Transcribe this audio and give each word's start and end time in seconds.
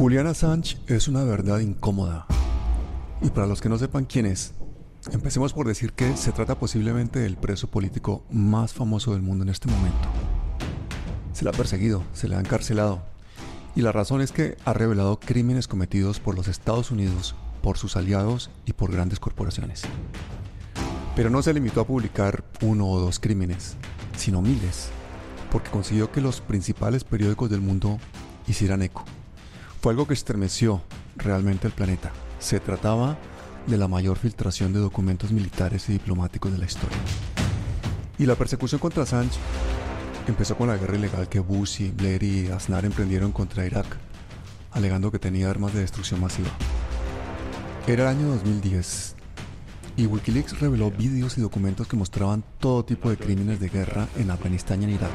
Julian 0.00 0.28
Assange 0.28 0.78
es 0.86 1.08
una 1.08 1.24
verdad 1.24 1.58
incómoda. 1.58 2.26
Y 3.20 3.28
para 3.28 3.46
los 3.46 3.60
que 3.60 3.68
no 3.68 3.76
sepan 3.76 4.06
quién 4.06 4.24
es, 4.24 4.54
empecemos 5.12 5.52
por 5.52 5.66
decir 5.66 5.92
que 5.92 6.16
se 6.16 6.32
trata 6.32 6.58
posiblemente 6.58 7.18
del 7.18 7.36
preso 7.36 7.70
político 7.70 8.24
más 8.30 8.72
famoso 8.72 9.12
del 9.12 9.20
mundo 9.20 9.44
en 9.44 9.50
este 9.50 9.68
momento. 9.68 10.08
Se 11.34 11.44
le 11.44 11.50
ha 11.50 11.52
perseguido, 11.52 12.02
se 12.14 12.28
le 12.28 12.36
ha 12.36 12.40
encarcelado. 12.40 13.02
Y 13.76 13.82
la 13.82 13.92
razón 13.92 14.22
es 14.22 14.32
que 14.32 14.56
ha 14.64 14.72
revelado 14.72 15.20
crímenes 15.20 15.68
cometidos 15.68 16.18
por 16.18 16.34
los 16.34 16.48
Estados 16.48 16.90
Unidos, 16.90 17.34
por 17.60 17.76
sus 17.76 17.94
aliados 17.94 18.50
y 18.64 18.72
por 18.72 18.90
grandes 18.90 19.20
corporaciones. 19.20 19.82
Pero 21.14 21.28
no 21.28 21.42
se 21.42 21.52
limitó 21.52 21.82
a 21.82 21.86
publicar 21.86 22.42
uno 22.62 22.88
o 22.88 23.00
dos 23.00 23.20
crímenes, 23.20 23.76
sino 24.16 24.40
miles, 24.40 24.88
porque 25.52 25.68
consiguió 25.68 26.10
que 26.10 26.22
los 26.22 26.40
principales 26.40 27.04
periódicos 27.04 27.50
del 27.50 27.60
mundo 27.60 27.98
hicieran 28.46 28.80
eco. 28.80 29.04
Fue 29.80 29.92
algo 29.92 30.06
que 30.06 30.12
estremeció 30.12 30.82
realmente 31.16 31.66
el 31.66 31.72
planeta. 31.72 32.12
Se 32.38 32.60
trataba 32.60 33.16
de 33.66 33.78
la 33.78 33.88
mayor 33.88 34.18
filtración 34.18 34.74
de 34.74 34.78
documentos 34.78 35.32
militares 35.32 35.88
y 35.88 35.92
diplomáticos 35.92 36.52
de 36.52 36.58
la 36.58 36.66
historia. 36.66 36.98
Y 38.18 38.26
la 38.26 38.34
persecución 38.34 38.78
contra 38.78 39.04
Assange 39.04 39.38
empezó 40.28 40.54
con 40.54 40.68
la 40.68 40.76
guerra 40.76 40.98
ilegal 40.98 41.30
que 41.30 41.40
Bush 41.40 41.90
Blair 41.94 42.22
y 42.22 42.48
Aznar 42.48 42.84
emprendieron 42.84 43.32
contra 43.32 43.64
Irak, 43.64 43.86
alegando 44.72 45.10
que 45.10 45.18
tenía 45.18 45.48
armas 45.48 45.72
de 45.72 45.80
destrucción 45.80 46.20
masiva. 46.20 46.50
Era 47.86 48.02
el 48.02 48.18
año 48.18 48.28
2010 48.28 49.14
y 49.96 50.04
Wikileaks 50.04 50.60
reveló 50.60 50.90
vídeos 50.90 51.38
y 51.38 51.40
documentos 51.40 51.86
que 51.86 51.96
mostraban 51.96 52.44
todo 52.58 52.84
tipo 52.84 53.08
de 53.08 53.16
crímenes 53.16 53.60
de 53.60 53.70
guerra 53.70 54.08
en 54.18 54.30
Afganistán 54.30 54.82
y 54.82 54.84
en 54.84 54.90
Irak, 54.90 55.10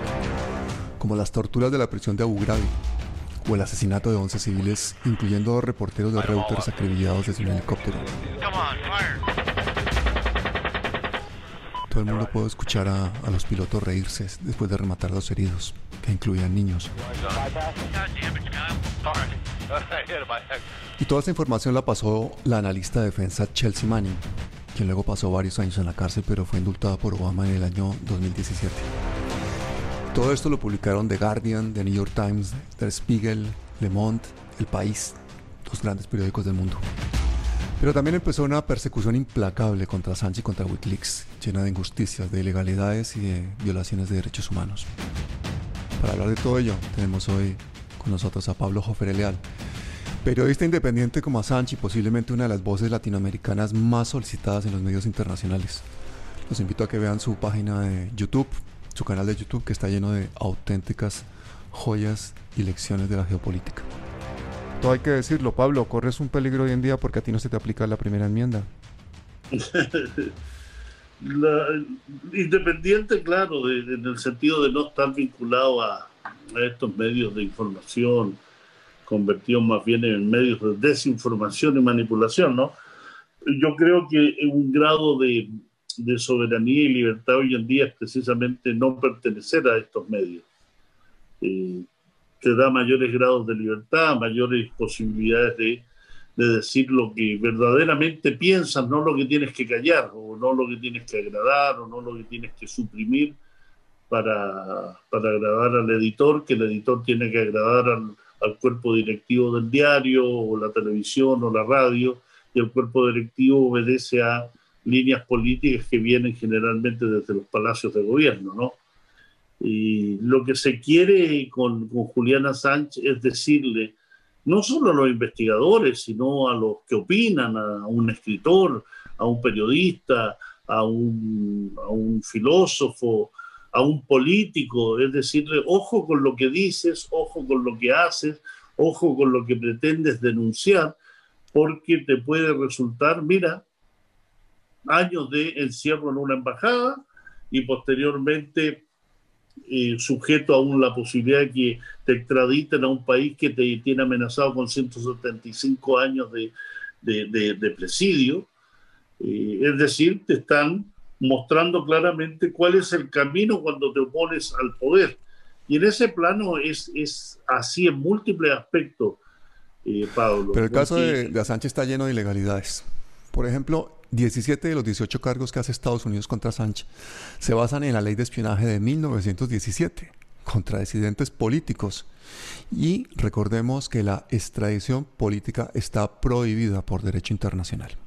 como 0.98 1.16
las 1.16 1.32
torturas 1.32 1.72
de 1.72 1.78
la 1.78 1.88
prisión 1.88 2.18
de 2.18 2.24
Abu 2.24 2.40
Ghraib, 2.40 2.66
o 3.48 3.56
el 3.56 3.62
asesinato 3.62 4.10
de 4.10 4.18
11 4.18 4.40
civiles, 4.40 4.96
incluyendo 5.06 5.54
dos 5.54 5.64
reporteros 5.64 6.14
de 6.14 6.22
Reuters 6.22 6.68
acribillados 6.68 7.28
desde 7.28 7.44
un 7.44 7.52
helicóptero. 7.52 7.98
Todo 11.90 12.00
el 12.02 12.06
mundo 12.08 12.30
pudo 12.30 12.48
escuchar 12.48 12.88
a, 12.88 13.06
a 13.06 13.30
los 13.32 13.46
pilotos 13.46 13.82
reírse 13.82 14.28
después 14.42 14.70
de 14.70 14.78
rematar 14.78 15.12
a 15.12 15.16
los 15.16 15.32
heridos, 15.32 15.74
que 16.02 16.12
incluían 16.12 16.54
niños. 16.54 16.92
Y 21.00 21.06
toda 21.06 21.20
esta 21.20 21.32
información 21.32 21.74
la 21.74 21.86
pasó 21.86 22.32
la 22.44 22.58
analista 22.58 23.00
de 23.00 23.08
defensa 23.08 23.52
Chelsea 23.54 23.88
Manning, 23.88 24.16
quien 24.76 24.88
luego 24.88 25.04
pasó 25.04 25.32
varios 25.32 25.58
años 25.60 25.78
en 25.78 25.86
la 25.86 25.94
cárcel 25.94 26.24
pero 26.28 26.46
fue 26.46 26.60
indultada 26.60 26.98
por 26.98 27.14
Obama 27.14 27.48
en 27.48 27.56
el 27.56 27.64
año 27.64 27.96
2017. 28.02 28.74
Todo 30.16 30.32
esto 30.32 30.50
lo 30.50 30.58
publicaron 30.58 31.10
The 31.10 31.18
Guardian, 31.18 31.74
The 31.74 31.84
New 31.84 31.94
York 31.94 32.12
Times, 32.16 32.54
Der 32.80 32.90
Spiegel, 32.90 33.46
Le 33.82 33.90
Monde, 33.90 34.24
El 34.60 34.66
País, 34.66 35.14
dos 35.70 35.82
grandes 35.82 36.08
periódicos 36.08 36.46
del 36.46 36.54
mundo. 36.54 36.78
Pero 37.82 37.94
también 37.94 38.16
empezó 38.16 38.44
una 38.44 38.66
persecución 38.66 39.18
implacable 39.18 39.86
contra 39.86 40.16
Sánchez 40.16 40.40
y 40.40 40.44
contra 40.44 40.66
Wikileaks, 40.66 41.26
llena 41.46 41.64
de 41.64 41.70
injusticias, 41.70 42.32
de 42.32 42.40
ilegalidades 42.40 43.18
y 43.18 43.20
de 43.20 43.50
violaciones 43.62 44.08
de 44.08 44.16
derechos 44.16 44.50
humanos. 44.50 44.86
Para 46.00 46.14
hablar 46.14 46.30
de 46.30 46.36
todo 46.36 46.60
ello, 46.60 46.76
tenemos 46.96 47.28
hoy 47.28 47.58
con 47.98 48.10
nosotros 48.10 48.48
a 48.48 48.54
Pablo 48.54 48.82
Joffre 48.82 49.14
Leal, 49.14 49.36
periodista 50.24 50.64
independiente 50.64 51.22
como 51.22 51.40
Assange 51.40 51.76
y 51.76 51.78
posiblemente 51.78 52.32
una 52.32 52.44
de 52.44 52.50
las 52.50 52.64
voces 52.64 52.90
latinoamericanas 52.90 53.74
más 53.74 54.08
solicitadas 54.08 54.66
en 54.66 54.72
los 54.72 54.82
medios 54.82 55.06
internacionales. 55.06 55.82
Los 56.50 56.62
invito 56.62 56.86
a 56.86 56.88
que 56.88 57.00
vean 57.00 57.20
su 57.20 57.36
página 57.36 57.82
de 57.82 58.12
YouTube, 58.16 58.48
su 58.96 59.04
canal 59.04 59.28
de 59.28 59.36
YouTube 59.36 59.64
que 59.64 59.74
está 59.74 59.90
lleno 59.90 60.12
de 60.12 60.28
auténticas 60.40 61.26
joyas 61.70 62.34
y 62.58 62.64
lecciones 62.64 63.10
de 63.10 63.18
la 63.18 63.26
geopolítica. 63.26 63.84
Todo 64.82 64.94
hay 64.94 65.00
que 65.00 65.10
decirlo, 65.10 65.52
Pablo, 65.52 65.86
corres 65.86 66.20
un 66.20 66.30
peligro 66.30 66.64
hoy 66.64 66.72
en 66.72 66.82
día 66.82 66.98
porque 66.98 67.20
a 67.20 67.22
ti 67.22 67.32
no 67.32 67.40
se 67.40 67.50
te 67.50 67.58
aplica 67.58 67.86
la 67.88 67.98
primera 67.98 68.26
enmienda. 68.26 68.64
la, 71.22 71.68
independiente, 72.34 73.22
claro, 73.22 73.68
de, 73.68 73.80
en 73.80 74.06
el 74.06 74.18
sentido 74.18 74.64
de 74.64 74.72
no 74.72 74.88
estar 74.88 75.14
vinculado 75.14 75.82
a, 75.82 76.08
a 76.24 76.66
estos 76.66 76.96
medios 76.96 77.36
de 77.36 77.44
información, 77.44 78.38
convertidos 79.04 79.64
más 79.64 79.84
bien 79.84 80.06
en 80.06 80.30
medios 80.30 80.62
de 80.62 80.88
desinformación 80.88 81.78
y 81.78 81.82
manipulación, 81.82 82.56
¿no? 82.56 82.72
Yo 83.46 83.76
creo 83.76 84.08
que 84.10 84.36
un 84.52 84.72
grado 84.72 85.20
de, 85.20 85.50
de 85.98 86.18
soberanía 86.18 86.82
y 86.84 86.90
libertad 86.90 87.38
hoy 87.38 87.56
en 87.56 87.68
día 87.68 87.86
es 87.86 87.94
precisamente 87.94 88.74
no 88.74 89.00
pertenecer 89.00 89.68
a 89.68 89.78
estos 89.78 90.08
medios. 90.10 90.44
Eh, 91.42 91.84
te 92.42 92.56
da 92.56 92.70
mayores 92.70 93.12
grados 93.12 93.48
de 93.48 93.56
libertad, 93.56 94.20
mayores 94.20 94.70
posibilidades 94.78 95.58
de, 95.58 95.84
de, 96.36 96.56
decir 96.56 96.92
lo 96.92 97.14
que 97.14 97.38
verdaderamente 97.42 98.32
piensas, 98.34 98.88
no 98.88 99.04
lo 99.04 99.16
que 99.16 99.26
tienes 99.26 99.52
que 99.54 99.68
callar, 99.68 100.12
o 100.14 100.38
no 100.38 100.54
lo 100.54 100.68
que 100.68 100.78
tienes 100.78 101.10
que 101.10 101.20
agradar, 101.20 101.80
o 101.80 101.88
no 101.88 102.02
lo 102.02 102.16
que 102.16 102.24
tienes 102.24 102.54
que 102.54 102.68
suprimir 102.68 103.34
para, 104.10 105.00
para 105.10 105.30
agradar 105.30 105.76
al 105.78 105.90
editor, 105.92 106.46
que 106.46 106.54
el 106.54 106.64
editor 106.64 107.04
tiene 107.04 107.32
que 107.32 107.42
agradar 107.42 107.90
al, 107.90 108.16
al 108.42 108.58
cuerpo 108.60 108.96
directivo 108.96 109.56
del 109.56 109.72
diario, 109.72 110.28
o 110.28 110.58
la 110.58 110.72
televisión, 110.72 111.44
o 111.44 111.52
la 111.52 111.64
radio, 111.64 112.22
y 112.54 112.60
el 112.60 112.72
cuerpo 112.72 113.08
directivo 113.08 113.70
obedece 113.70 114.22
a 114.22 114.50
líneas 114.86 115.26
políticas 115.26 115.88
que 115.88 115.98
vienen 115.98 116.36
generalmente 116.36 117.06
desde 117.06 117.34
los 117.34 117.46
palacios 117.46 117.94
de 117.94 118.04
gobierno, 118.04 118.54
¿no? 118.54 118.74
Y 119.60 120.18
lo 120.22 120.44
que 120.44 120.56
se 120.56 120.80
quiere 120.80 121.50
con, 121.50 121.88
con 121.88 122.04
Juliana 122.06 122.54
Sánchez 122.54 123.04
es 123.04 123.22
decirle, 123.22 123.96
no 124.46 124.62
solo 124.62 124.92
a 124.92 124.94
los 124.94 125.10
investigadores, 125.10 126.04
sino 126.04 126.50
a 126.50 126.56
los 126.56 126.78
que 126.88 126.96
opinan, 126.96 127.58
a 127.58 127.88
un 127.88 128.10
escritor, 128.10 128.84
a 129.18 129.26
un 129.26 129.42
periodista, 129.42 130.38
a 130.68 130.84
un, 130.84 131.76
a 131.84 131.90
un 131.90 132.22
filósofo, 132.22 133.32
a 133.72 133.82
un 133.82 134.06
político, 134.06 135.00
es 135.00 135.12
decirle, 135.12 135.62
ojo 135.66 136.06
con 136.06 136.24
lo 136.24 136.36
que 136.36 136.50
dices, 136.50 137.08
ojo 137.10 137.46
con 137.46 137.64
lo 137.64 137.78
que 137.78 137.92
haces, 137.92 138.42
ojo 138.78 139.16
con 139.16 139.32
lo 139.32 139.46
que 139.46 139.56
pretendes 139.56 140.22
denunciar, 140.22 140.96
porque 141.52 142.00
te 142.00 142.18
puede 142.18 142.54
resultar, 142.54 143.22
mira, 143.22 143.66
años 144.88 145.30
de 145.30 145.50
encierro 145.58 146.10
en 146.10 146.18
una 146.18 146.36
embajada 146.36 147.04
y 147.52 147.62
posteriormente 147.62 148.86
eh, 149.70 149.96
sujeto 149.98 150.54
aún 150.54 150.82
la 150.82 150.94
posibilidad 150.94 151.40
de 151.40 151.52
que 151.52 151.80
te 152.06 152.14
extraditen 152.14 152.84
a 152.84 152.88
un 152.88 153.04
país 153.04 153.36
que 153.38 153.50
te 153.50 153.82
tiene 153.84 154.04
amenazado 154.04 154.54
con 154.54 154.68
175 154.68 155.98
años 156.00 156.32
de, 156.32 156.52
de, 157.02 157.26
de, 157.26 157.54
de 157.54 157.70
presidio. 157.72 158.48
Eh, 159.20 159.62
es 159.64 159.78
decir, 159.78 160.24
te 160.26 160.36
están 160.36 160.86
mostrando 161.20 161.86
claramente 161.86 162.52
cuál 162.52 162.76
es 162.76 162.92
el 162.94 163.10
camino 163.10 163.62
cuando 163.62 163.92
te 163.94 164.02
opones 164.02 164.54
al 164.62 164.76
poder. 164.78 165.18
Y 165.68 165.78
en 165.78 165.86
ese 165.86 166.10
plano 166.10 166.58
es, 166.58 166.92
es 166.94 167.40
así 167.48 167.88
en 167.88 167.96
múltiples 167.96 168.52
aspectos, 168.52 169.16
eh, 169.86 170.08
Pablo. 170.14 170.52
Pero 170.54 170.66
el 170.66 170.72
caso 170.72 170.96
de, 170.98 171.30
de 171.30 171.46
Sánchez 171.46 171.70
está 171.70 171.86
lleno 171.86 172.06
de 172.06 172.12
ilegalidades. 172.12 172.84
Por 173.32 173.48
ejemplo, 173.48 174.00
17 174.16 174.68
de 174.68 174.76
los 174.76 174.84
18 174.84 175.20
cargos 175.22 175.52
que 175.52 175.60
hace 175.60 175.72
Estados 175.72 176.06
Unidos 176.06 176.28
contra 176.28 176.52
Sánchez 176.52 176.88
se 177.40 177.54
basan 177.54 177.84
en 177.84 177.94
la 177.94 178.02
ley 178.02 178.16
de 178.16 178.24
espionaje 178.24 178.66
de 178.66 178.80
1917 178.80 180.12
contra 180.44 180.80
disidentes 180.80 181.30
políticos. 181.30 182.06
Y 182.72 183.08
recordemos 183.16 183.90
que 183.90 184.04
la 184.04 184.26
extradición 184.30 185.06
política 185.06 185.72
está 185.74 186.22
prohibida 186.22 186.84
por 186.84 187.02
derecho 187.02 187.34
internacional. 187.34 187.98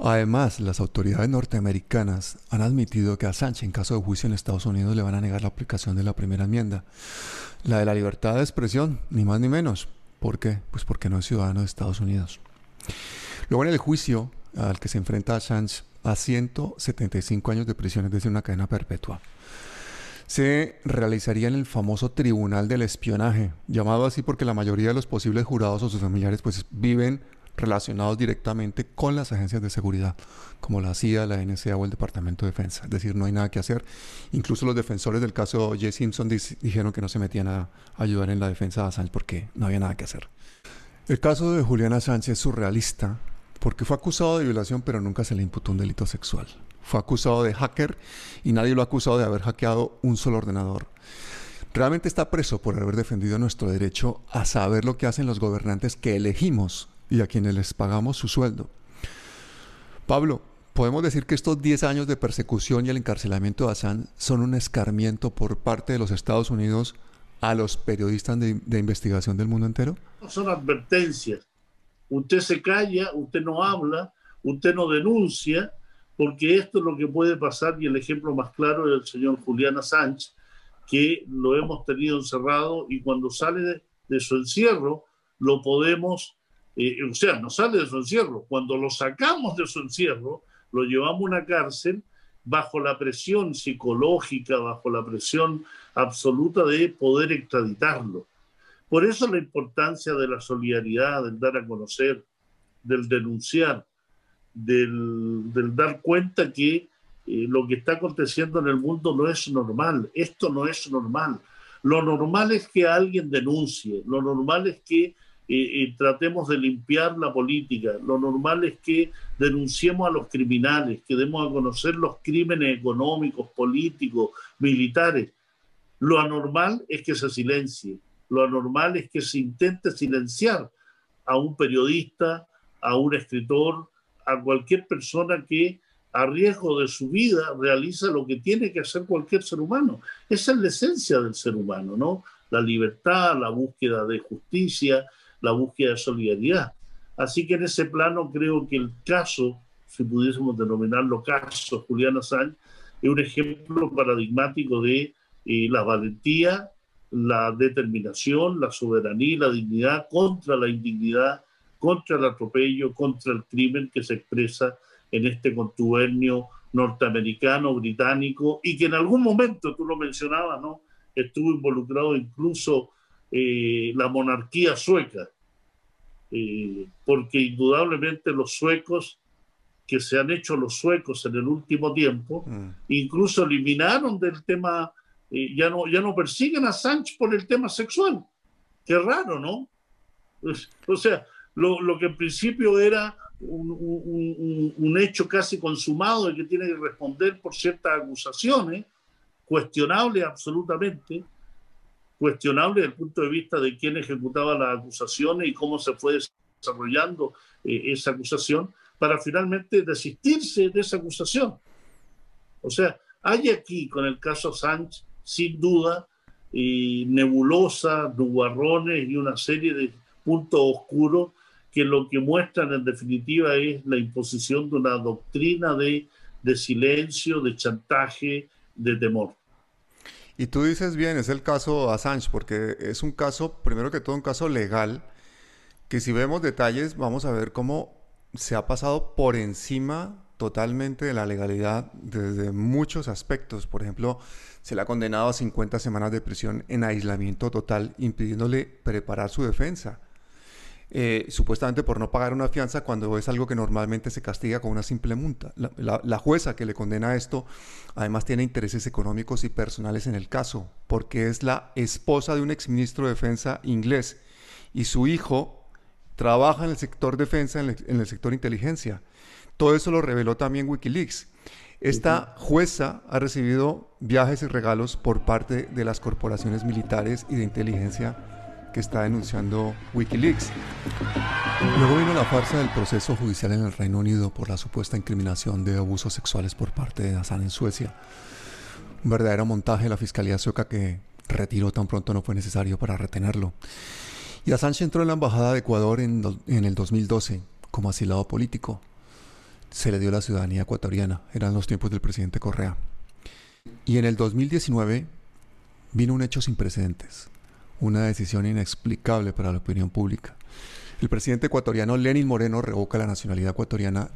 Además, 0.00 0.60
las 0.60 0.78
autoridades 0.78 1.28
norteamericanas 1.28 2.38
han 2.50 2.62
admitido 2.62 3.18
que 3.18 3.26
a 3.26 3.32
Sánchez, 3.32 3.64
en 3.64 3.72
caso 3.72 3.94
de 3.94 4.02
juicio 4.02 4.28
en 4.28 4.32
Estados 4.32 4.64
Unidos, 4.64 4.94
le 4.94 5.02
van 5.02 5.14
a 5.14 5.20
negar 5.20 5.42
la 5.42 5.48
aplicación 5.48 5.96
de 5.96 6.04
la 6.04 6.12
primera 6.12 6.44
enmienda, 6.44 6.84
la 7.64 7.80
de 7.80 7.84
la 7.84 7.94
libertad 7.94 8.36
de 8.36 8.42
expresión, 8.42 9.00
ni 9.10 9.24
más 9.24 9.40
ni 9.40 9.48
menos. 9.48 9.88
¿Por 10.20 10.38
qué? 10.38 10.60
Pues 10.70 10.84
porque 10.84 11.10
no 11.10 11.18
es 11.18 11.26
ciudadano 11.26 11.60
de 11.60 11.66
Estados 11.66 12.00
Unidos. 12.00 12.40
Luego 13.48 13.64
en 13.64 13.70
el 13.70 13.78
juicio 13.78 14.30
al 14.58 14.78
que 14.80 14.88
se 14.88 14.98
enfrenta 14.98 15.36
Assange 15.36 15.82
a 16.02 16.16
175 16.16 17.50
años 17.50 17.66
de 17.66 17.74
prisión, 17.74 18.04
es 18.04 18.10
decir, 18.10 18.30
una 18.30 18.42
cadena 18.42 18.66
perpetua. 18.66 19.20
Se 20.26 20.78
realizaría 20.84 21.48
en 21.48 21.54
el 21.54 21.64
famoso 21.64 22.10
Tribunal 22.10 22.68
del 22.68 22.82
Espionaje, 22.82 23.52
llamado 23.66 24.04
así 24.04 24.22
porque 24.22 24.44
la 24.44 24.52
mayoría 24.52 24.88
de 24.88 24.94
los 24.94 25.06
posibles 25.06 25.44
jurados 25.44 25.82
o 25.82 25.88
sus 25.88 26.00
familiares 26.00 26.42
pues 26.42 26.66
viven 26.70 27.22
relacionados 27.56 28.18
directamente 28.18 28.86
con 28.86 29.16
las 29.16 29.32
agencias 29.32 29.62
de 29.62 29.70
seguridad, 29.70 30.16
como 30.60 30.80
la 30.80 30.94
CIA, 30.94 31.26
la 31.26 31.42
NSA 31.42 31.76
o 31.76 31.84
el 31.84 31.90
Departamento 31.90 32.44
de 32.44 32.52
Defensa. 32.52 32.84
Es 32.84 32.90
decir, 32.90 33.16
no 33.16 33.24
hay 33.24 33.32
nada 33.32 33.50
que 33.50 33.58
hacer. 33.58 33.84
Incluso 34.32 34.66
los 34.66 34.76
defensores 34.76 35.20
del 35.20 35.32
caso 35.32 35.70
J. 35.70 35.90
Simpson 35.92 36.28
dijeron 36.28 36.92
que 36.92 37.00
no 37.00 37.08
se 37.08 37.18
metían 37.18 37.48
a 37.48 37.68
ayudar 37.96 38.30
en 38.30 38.38
la 38.38 38.48
defensa 38.48 38.82
de 38.82 38.88
Assange 38.88 39.10
porque 39.10 39.48
no 39.54 39.66
había 39.66 39.80
nada 39.80 39.96
que 39.96 40.04
hacer. 40.04 40.28
El 41.08 41.20
caso 41.20 41.52
de 41.52 41.62
Juliana 41.62 41.96
Assange 41.96 42.32
es 42.32 42.38
surrealista 42.38 43.18
porque 43.58 43.84
fue 43.84 43.96
acusado 43.96 44.38
de 44.38 44.44
violación 44.44 44.82
pero 44.82 45.00
nunca 45.00 45.24
se 45.24 45.34
le 45.34 45.42
imputó 45.42 45.72
un 45.72 45.78
delito 45.78 46.06
sexual. 46.06 46.46
Fue 46.82 47.00
acusado 47.00 47.42
de 47.42 47.54
hacker 47.54 47.98
y 48.44 48.52
nadie 48.52 48.74
lo 48.74 48.80
ha 48.80 48.84
acusado 48.84 49.18
de 49.18 49.24
haber 49.24 49.42
hackeado 49.42 49.98
un 50.02 50.16
solo 50.16 50.38
ordenador. 50.38 50.86
realmente 51.74 52.08
está 52.08 52.30
preso 52.30 52.60
por 52.60 52.80
haber 52.80 52.96
defendido 52.96 53.38
nuestro 53.38 53.70
derecho 53.70 54.20
a 54.30 54.44
saber 54.44 54.84
lo 54.84 54.96
que 54.96 55.06
hacen 55.06 55.26
los 55.26 55.38
gobernantes 55.38 55.96
que 55.96 56.16
elegimos 56.16 56.88
y 57.10 57.20
a 57.20 57.26
quienes 57.26 57.54
les 57.54 57.74
pagamos 57.74 58.16
su 58.16 58.28
sueldo. 58.28 58.70
Pablo, 60.06 60.40
podemos 60.72 61.02
decir 61.02 61.26
que 61.26 61.34
estos 61.34 61.60
10 61.60 61.82
años 61.84 62.06
de 62.06 62.16
persecución 62.16 62.86
y 62.86 62.90
el 62.90 62.96
encarcelamiento 62.96 63.66
de 63.66 63.72
Hassan 63.72 64.08
son 64.16 64.40
un 64.40 64.54
escarmiento 64.54 65.30
por 65.30 65.58
parte 65.58 65.92
de 65.92 65.98
los 65.98 66.10
Estados 66.10 66.50
Unidos 66.50 66.94
a 67.40 67.54
los 67.54 67.76
periodistas 67.76 68.38
de, 68.40 68.60
de 68.64 68.78
investigación 68.78 69.36
del 69.36 69.48
mundo 69.48 69.66
entero? 69.66 69.96
Son 70.28 70.48
advertencias. 70.48 71.47
Usted 72.08 72.40
se 72.40 72.62
calla, 72.62 73.10
usted 73.14 73.42
no 73.42 73.62
habla, 73.62 74.12
usted 74.42 74.74
no 74.74 74.88
denuncia, 74.88 75.72
porque 76.16 76.56
esto 76.56 76.78
es 76.78 76.84
lo 76.84 76.96
que 76.96 77.06
puede 77.06 77.36
pasar 77.36 77.76
y 77.80 77.86
el 77.86 77.96
ejemplo 77.96 78.34
más 78.34 78.50
claro 78.50 78.88
es 78.88 79.00
el 79.00 79.06
señor 79.06 79.40
Julián 79.44 79.78
Assange, 79.78 80.30
que 80.86 81.24
lo 81.28 81.56
hemos 81.56 81.84
tenido 81.84 82.16
encerrado 82.16 82.86
y 82.88 83.00
cuando 83.00 83.30
sale 83.30 83.82
de, 84.08 84.20
su 84.20 84.36
encierro 84.36 85.04
lo 85.38 85.62
podemos, 85.62 86.36
eh, 86.74 86.96
o 87.08 87.14
sea, 87.14 87.38
no 87.38 87.50
sale 87.50 87.78
de 87.78 87.86
su 87.86 87.98
encierro, 87.98 88.44
cuando 88.48 88.76
lo 88.76 88.90
sacamos 88.90 89.56
de 89.56 89.66
su 89.66 89.80
encierro, 89.80 90.42
lo 90.72 90.82
llevamos 90.82 91.20
a 91.20 91.24
una 91.24 91.46
cárcel 91.46 92.02
bajo 92.44 92.80
la 92.80 92.98
presión 92.98 93.54
psicológica, 93.54 94.56
bajo 94.58 94.88
la 94.90 95.04
presión 95.04 95.64
absoluta 95.94 96.64
de 96.64 96.88
poder 96.88 97.30
extraditarlo. 97.32 98.26
Por 98.88 99.04
eso 99.04 99.26
la 99.28 99.38
importancia 99.38 100.14
de 100.14 100.28
la 100.28 100.40
solidaridad, 100.40 101.24
del 101.24 101.38
dar 101.38 101.56
a 101.56 101.66
conocer, 101.66 102.24
del 102.82 103.08
denunciar, 103.08 103.86
del, 104.54 105.42
dar 105.74 106.00
cuenta 106.00 106.52
que 106.52 106.88
eh, 107.26 107.46
lo 107.48 107.66
que 107.66 107.74
está 107.74 107.92
aconteciendo 107.92 108.60
en 108.60 108.68
el 108.68 108.76
mundo 108.76 109.14
no 109.14 109.28
es 109.28 109.48
normal. 109.48 110.10
Esto 110.14 110.48
no 110.48 110.66
es 110.66 110.90
normal. 110.90 111.40
Lo 111.82 112.02
normal 112.02 112.52
es 112.52 112.68
que 112.68 112.86
alguien 112.86 113.30
denuncie, 113.30 114.02
lo 114.06 114.20
normal 114.20 114.66
es 114.66 114.80
que 114.80 115.04
eh, 115.04 115.14
eh, 115.48 115.94
tratemos 115.96 116.48
de 116.48 116.58
limpiar 116.58 117.16
la 117.16 117.32
política, 117.32 117.92
lo 118.04 118.18
normal 118.18 118.64
es 118.64 118.78
que 118.80 119.12
denunciemos 119.38 120.06
a 120.06 120.10
los 120.10 120.28
criminales, 120.28 121.00
que 121.06 121.16
demos 121.16 121.48
a 121.48 121.50
conocer 121.50 121.94
los 121.94 122.16
crímenes 122.22 122.78
económicos, 122.78 123.48
políticos, 123.56 124.30
militares. 124.58 125.30
Lo 126.00 126.18
anormal 126.18 126.84
es 126.88 127.02
que 127.02 127.14
se 127.14 127.30
silencie, 127.30 127.98
lo 128.28 128.44
anormal 128.44 128.96
es 128.96 129.10
que 129.10 129.20
se 129.20 129.38
intente 129.38 129.90
silenciar 129.90 130.70
a 131.24 131.38
un 131.38 131.56
periodista, 131.56 132.46
a 132.80 132.96
un 132.96 133.14
escritor, 133.14 133.90
a 134.26 134.40
cualquier 134.40 134.86
persona 134.86 135.44
que 135.46 135.80
a 136.12 136.26
riesgo 136.26 136.80
de 136.80 136.88
su 136.88 137.10
vida, 137.10 137.54
realiza 137.58 138.06
lo 138.08 138.26
que 138.26 138.36
tiene 138.36 138.72
que 138.72 138.80
hacer 138.80 139.04
cualquier 139.04 139.42
ser 139.42 139.60
humano. 139.60 140.00
Esa 140.28 140.52
es 140.52 140.58
la 140.58 140.68
esencia 140.68 141.20
del 141.20 141.34
ser 141.34 141.54
humano, 141.54 141.96
¿no? 141.96 142.24
La 142.50 142.60
libertad, 142.60 143.38
la 143.38 143.50
búsqueda 143.50 144.06
de 144.06 144.18
justicia, 144.20 145.06
la 145.40 145.52
búsqueda 145.52 145.90
de 145.90 145.96
solidaridad. 145.98 146.72
Así 147.16 147.46
que 147.46 147.54
en 147.54 147.64
ese 147.64 147.84
plano 147.84 148.30
creo 148.32 148.66
que 148.66 148.76
el 148.76 148.92
caso, 149.04 149.60
si 149.86 150.04
pudiésemos 150.04 150.56
denominarlo 150.56 151.22
caso, 151.22 151.84
Julián 151.86 152.16
Assange, 152.16 152.56
es 153.02 153.10
un 153.10 153.20
ejemplo 153.20 153.94
paradigmático 153.94 154.80
de 154.80 155.14
eh, 155.44 155.68
la 155.70 155.82
valentía, 155.82 156.70
la 157.10 157.52
determinación, 157.52 158.60
la 158.60 158.70
soberanía 158.70 159.34
y 159.34 159.36
la 159.36 159.50
dignidad 159.50 160.06
contra 160.10 160.56
la 160.56 160.68
indignidad, 160.68 161.42
contra 161.78 162.16
el 162.16 162.24
atropello, 162.24 162.92
contra 162.92 163.32
el 163.32 163.44
crimen 163.44 163.90
que 163.92 164.02
se 164.02 164.14
expresa 164.14 164.76
en 165.10 165.26
este 165.26 165.54
contubernio 165.54 166.48
norteamericano, 166.72 167.74
británico, 167.74 168.60
y 168.62 168.76
que 168.76 168.86
en 168.86 168.94
algún 168.94 169.22
momento, 169.22 169.74
tú 169.74 169.84
lo 169.84 169.96
mencionabas, 169.96 170.60
¿no? 170.60 170.82
Estuvo 171.14 171.50
involucrado 171.50 172.14
incluso 172.14 172.90
eh, 173.30 173.92
la 173.94 174.08
monarquía 174.08 174.76
sueca, 174.76 175.28
eh, 176.30 176.86
porque 177.04 177.40
indudablemente 177.40 178.30
los 178.32 178.56
suecos, 178.56 179.18
que 179.86 180.00
se 180.00 180.18
han 180.18 180.30
hecho 180.30 180.54
los 180.54 180.76
suecos 180.78 181.24
en 181.24 181.36
el 181.36 181.48
último 181.48 181.94
tiempo, 181.94 182.44
mm. 182.46 182.68
incluso 182.88 183.44
eliminaron 183.44 184.18
del 184.18 184.44
tema, 184.44 184.92
eh, 185.30 185.54
ya, 185.56 185.70
no, 185.70 185.86
ya 185.86 186.00
no 186.00 186.14
persiguen 186.14 186.64
a 186.66 186.72
Sánchez 186.72 187.16
por 187.16 187.34
el 187.34 187.46
tema 187.46 187.68
sexual. 187.68 188.24
Qué 188.84 188.98
raro, 188.98 189.38
¿no? 189.38 189.68
O 190.86 190.96
sea, 190.96 191.26
lo, 191.54 191.80
lo 191.80 191.98
que 191.98 192.06
en 192.06 192.16
principio 192.16 192.78
era 192.78 193.16
un, 193.40 194.96
hecho 194.98 195.28
casi 195.28 195.58
consumado 195.58 196.30
y 196.30 196.36
que 196.36 196.44
tiene 196.44 196.66
que 196.66 196.76
responder 196.76 197.40
por 197.40 197.54
ciertas 197.54 198.02
acusaciones, 198.02 198.84
cuestionable 199.44 200.24
absolutamente, 200.24 201.24
cuestionable 202.18 202.82
desde 202.82 202.92
el 202.92 202.98
punto 202.98 203.22
de 203.22 203.28
vista 203.28 203.60
de 203.60 203.76
quién 203.76 203.96
ejecutaba 203.96 204.58
las 204.58 204.78
acusaciones 204.78 205.48
y 205.48 205.54
cómo 205.54 205.78
se 205.78 205.94
fue 205.94 206.18
desarrollando 206.60 207.34
eh, 207.64 207.92
esa 207.92 208.10
acusación, 208.10 208.72
para 208.98 209.18
finalmente 209.18 209.82
desistirse 209.82 210.70
de 210.70 210.80
esa 210.80 210.96
acusación. 210.96 211.54
O 212.60 212.70
sea, 212.70 212.98
hay 213.22 213.48
aquí 213.50 213.88
con 213.88 214.04
el 214.04 214.18
caso 214.18 214.52
Sánchez, 214.52 215.04
sin 215.28 215.60
duda, 215.60 216.08
y 216.50 217.04
nebulosa, 217.06 218.14
nubarrones 218.16 219.06
y 219.06 219.14
una 219.14 219.36
serie 219.36 219.74
de 219.74 219.92
puntos 220.24 220.58
oscuros 220.58 221.32
que 221.70 221.84
lo 221.84 222.08
que 222.08 222.18
muestran 222.18 222.72
en 222.72 222.82
definitiva 222.82 223.54
es 223.56 223.84
la 223.84 223.98
imposición 223.98 224.70
de 224.70 224.76
una 224.76 224.92
doctrina 224.92 225.74
de, 225.74 226.08
de 226.42 226.56
silencio, 226.56 227.42
de 227.42 227.54
chantaje, 227.54 228.48
de 228.74 228.96
temor. 228.96 229.34
Y 230.38 230.46
tú 230.46 230.64
dices 230.64 230.96
bien, 230.96 231.18
es 231.18 231.28
el 231.28 231.42
caso 231.42 231.90
Assange, 231.90 232.30
porque 232.32 232.76
es 232.80 233.02
un 233.02 233.12
caso, 233.12 233.60
primero 233.62 233.90
que 233.90 234.00
todo, 234.00 234.16
un 234.16 234.22
caso 234.22 234.48
legal, 234.48 235.04
que 235.88 236.00
si 236.00 236.12
vemos 236.12 236.40
detalles, 236.40 236.96
vamos 236.96 237.26
a 237.26 237.32
ver 237.32 237.52
cómo 237.52 237.92
se 238.32 238.54
ha 238.54 238.66
pasado 238.66 239.14
por 239.14 239.36
encima 239.36 240.24
totalmente 240.38 241.04
de 241.04 241.12
la 241.12 241.26
legalidad 241.26 241.92
desde 241.92 242.52
muchos 242.52 243.08
aspectos. 243.08 243.66
Por 243.66 243.82
ejemplo, 243.82 244.18
se 244.62 244.74
le 244.74 244.80
ha 244.80 244.86
condenado 244.86 245.28
a 245.28 245.32
50 245.34 245.78
semanas 245.78 246.10
de 246.10 246.22
prisión 246.22 246.64
en 246.68 246.84
aislamiento 246.84 247.50
total, 247.50 247.94
impidiéndole 247.98 248.64
preparar 248.64 249.28
su 249.28 249.44
defensa. 249.44 250.00
Eh, 250.90 251.26
supuestamente 251.28 251.82
por 251.82 251.98
no 251.98 252.10
pagar 252.10 252.32
una 252.32 252.48
fianza 252.48 252.80
cuando 252.80 253.18
es 253.18 253.28
algo 253.28 253.46
que 253.46 253.54
normalmente 253.54 254.08
se 254.08 254.22
castiga 254.22 254.60
con 254.60 254.70
una 254.70 254.82
simple 254.82 255.14
multa. 255.16 255.52
La, 255.56 256.18
jueza 256.18 256.56
que 256.56 256.64
le 256.64 256.72
condena 256.72 257.14
esto 257.14 257.44
además 257.94 258.24
tiene 258.24 258.42
intereses 258.42 258.86
económicos 258.86 259.44
y 259.44 259.50
personales 259.50 260.06
en 260.06 260.14
el 260.14 260.30
caso, 260.30 260.70
porque 260.86 261.28
es 261.28 261.42
la 261.42 261.72
esposa 261.76 262.34
de 262.34 262.40
un 262.40 262.50
exministro 262.50 263.04
de 263.04 263.10
defensa 263.10 263.60
inglés 263.64 264.16
y 264.72 264.84
su 264.84 265.06
hijo 265.06 265.66
trabaja 266.16 266.64
en 266.64 266.70
el 266.70 266.78
sector 266.78 267.18
defensa, 267.18 267.60
en 267.60 267.76
el, 267.86 268.06
sector 268.06 268.32
inteligencia. 268.32 269.02
Todo 269.58 269.74
eso 269.74 269.90
lo 269.90 270.00
reveló 270.00 270.36
también 270.36 270.68
Wikileaks. 270.68 271.26
Esta 271.80 272.34
jueza 272.38 273.02
ha 273.10 273.18
recibido 273.18 273.90
viajes 273.98 274.42
y 274.42 274.46
regalos 274.46 274.96
por 274.96 275.24
parte 275.24 275.64
de 275.64 275.84
las 275.84 275.98
corporaciones 275.98 276.62
militares 276.62 277.26
y 277.28 277.34
de 277.34 277.42
inteligencia 277.42 278.16
que 278.72 278.78
está 278.78 279.02
denunciando 279.02 279.74
Wikileaks. 279.94 280.50
Luego 281.76 281.96
vino 281.96 282.14
la 282.14 282.24
farsa 282.24 282.58
del 282.58 282.68
proceso 282.70 283.16
judicial 283.16 283.50
en 283.50 283.64
el 283.64 283.72
Reino 283.72 283.98
Unido 283.98 284.30
por 284.30 284.48
la 284.48 284.56
supuesta 284.56 284.96
incriminación 284.96 285.64
de 285.64 285.76
abusos 285.76 286.12
sexuales 286.12 286.54
por 286.54 286.70
parte 286.70 287.02
de 287.02 287.16
Hassan 287.16 287.42
en 287.42 287.50
Suecia. 287.50 287.96
Un 289.02 289.10
verdadero 289.10 289.44
montaje 289.44 289.84
de 289.84 289.90
la 289.90 289.96
Fiscalía 289.96 290.38
sueca 290.38 290.68
que 290.68 291.00
retiró 291.26 291.72
tan 291.72 291.88
pronto 291.88 292.14
no 292.14 292.22
fue 292.22 292.36
necesario 292.36 292.78
para 292.78 292.96
retenerlo. 292.96 293.52
Y 294.46 294.52
Assange 294.52 294.84
entró 294.84 295.02
en 295.02 295.08
la 295.08 295.14
Embajada 295.14 295.52
de 295.52 295.58
Ecuador 295.58 295.98
en, 295.98 296.22
en 296.46 296.64
el 296.64 296.76
2012 296.76 297.42
como 297.72 297.90
asilado 297.90 298.28
político. 298.28 298.80
Se 299.70 299.90
le 299.90 299.98
dio 299.98 300.10
la 300.10 300.20
ciudadanía 300.20 300.62
ecuatoriana, 300.62 301.22
eran 301.32 301.54
los 301.54 301.66
tiempos 301.66 301.90
del 301.90 302.00
presidente 302.00 302.40
Correa. 302.40 302.76
Y 303.84 303.98
en 303.98 304.04
el 304.04 304.16
2019 304.16 305.06
vino 305.92 306.14
un 306.14 306.22
hecho 306.22 306.40
sin 306.40 306.56
precedentes 306.56 307.28
una 307.80 308.02
decisión 308.02 308.46
inexplicable 308.46 309.32
para 309.32 309.52
la 309.52 309.58
opinión 309.58 309.90
pública. 309.90 310.36
El 311.00 311.08
presidente 311.08 311.46
ecuatoriano 311.46 311.96
Lenin 311.96 312.26
Moreno 312.26 312.60
revoca 312.60 312.98
la 312.98 313.06
nacionalidad 313.06 313.52
ecuatoriana 313.52 314.10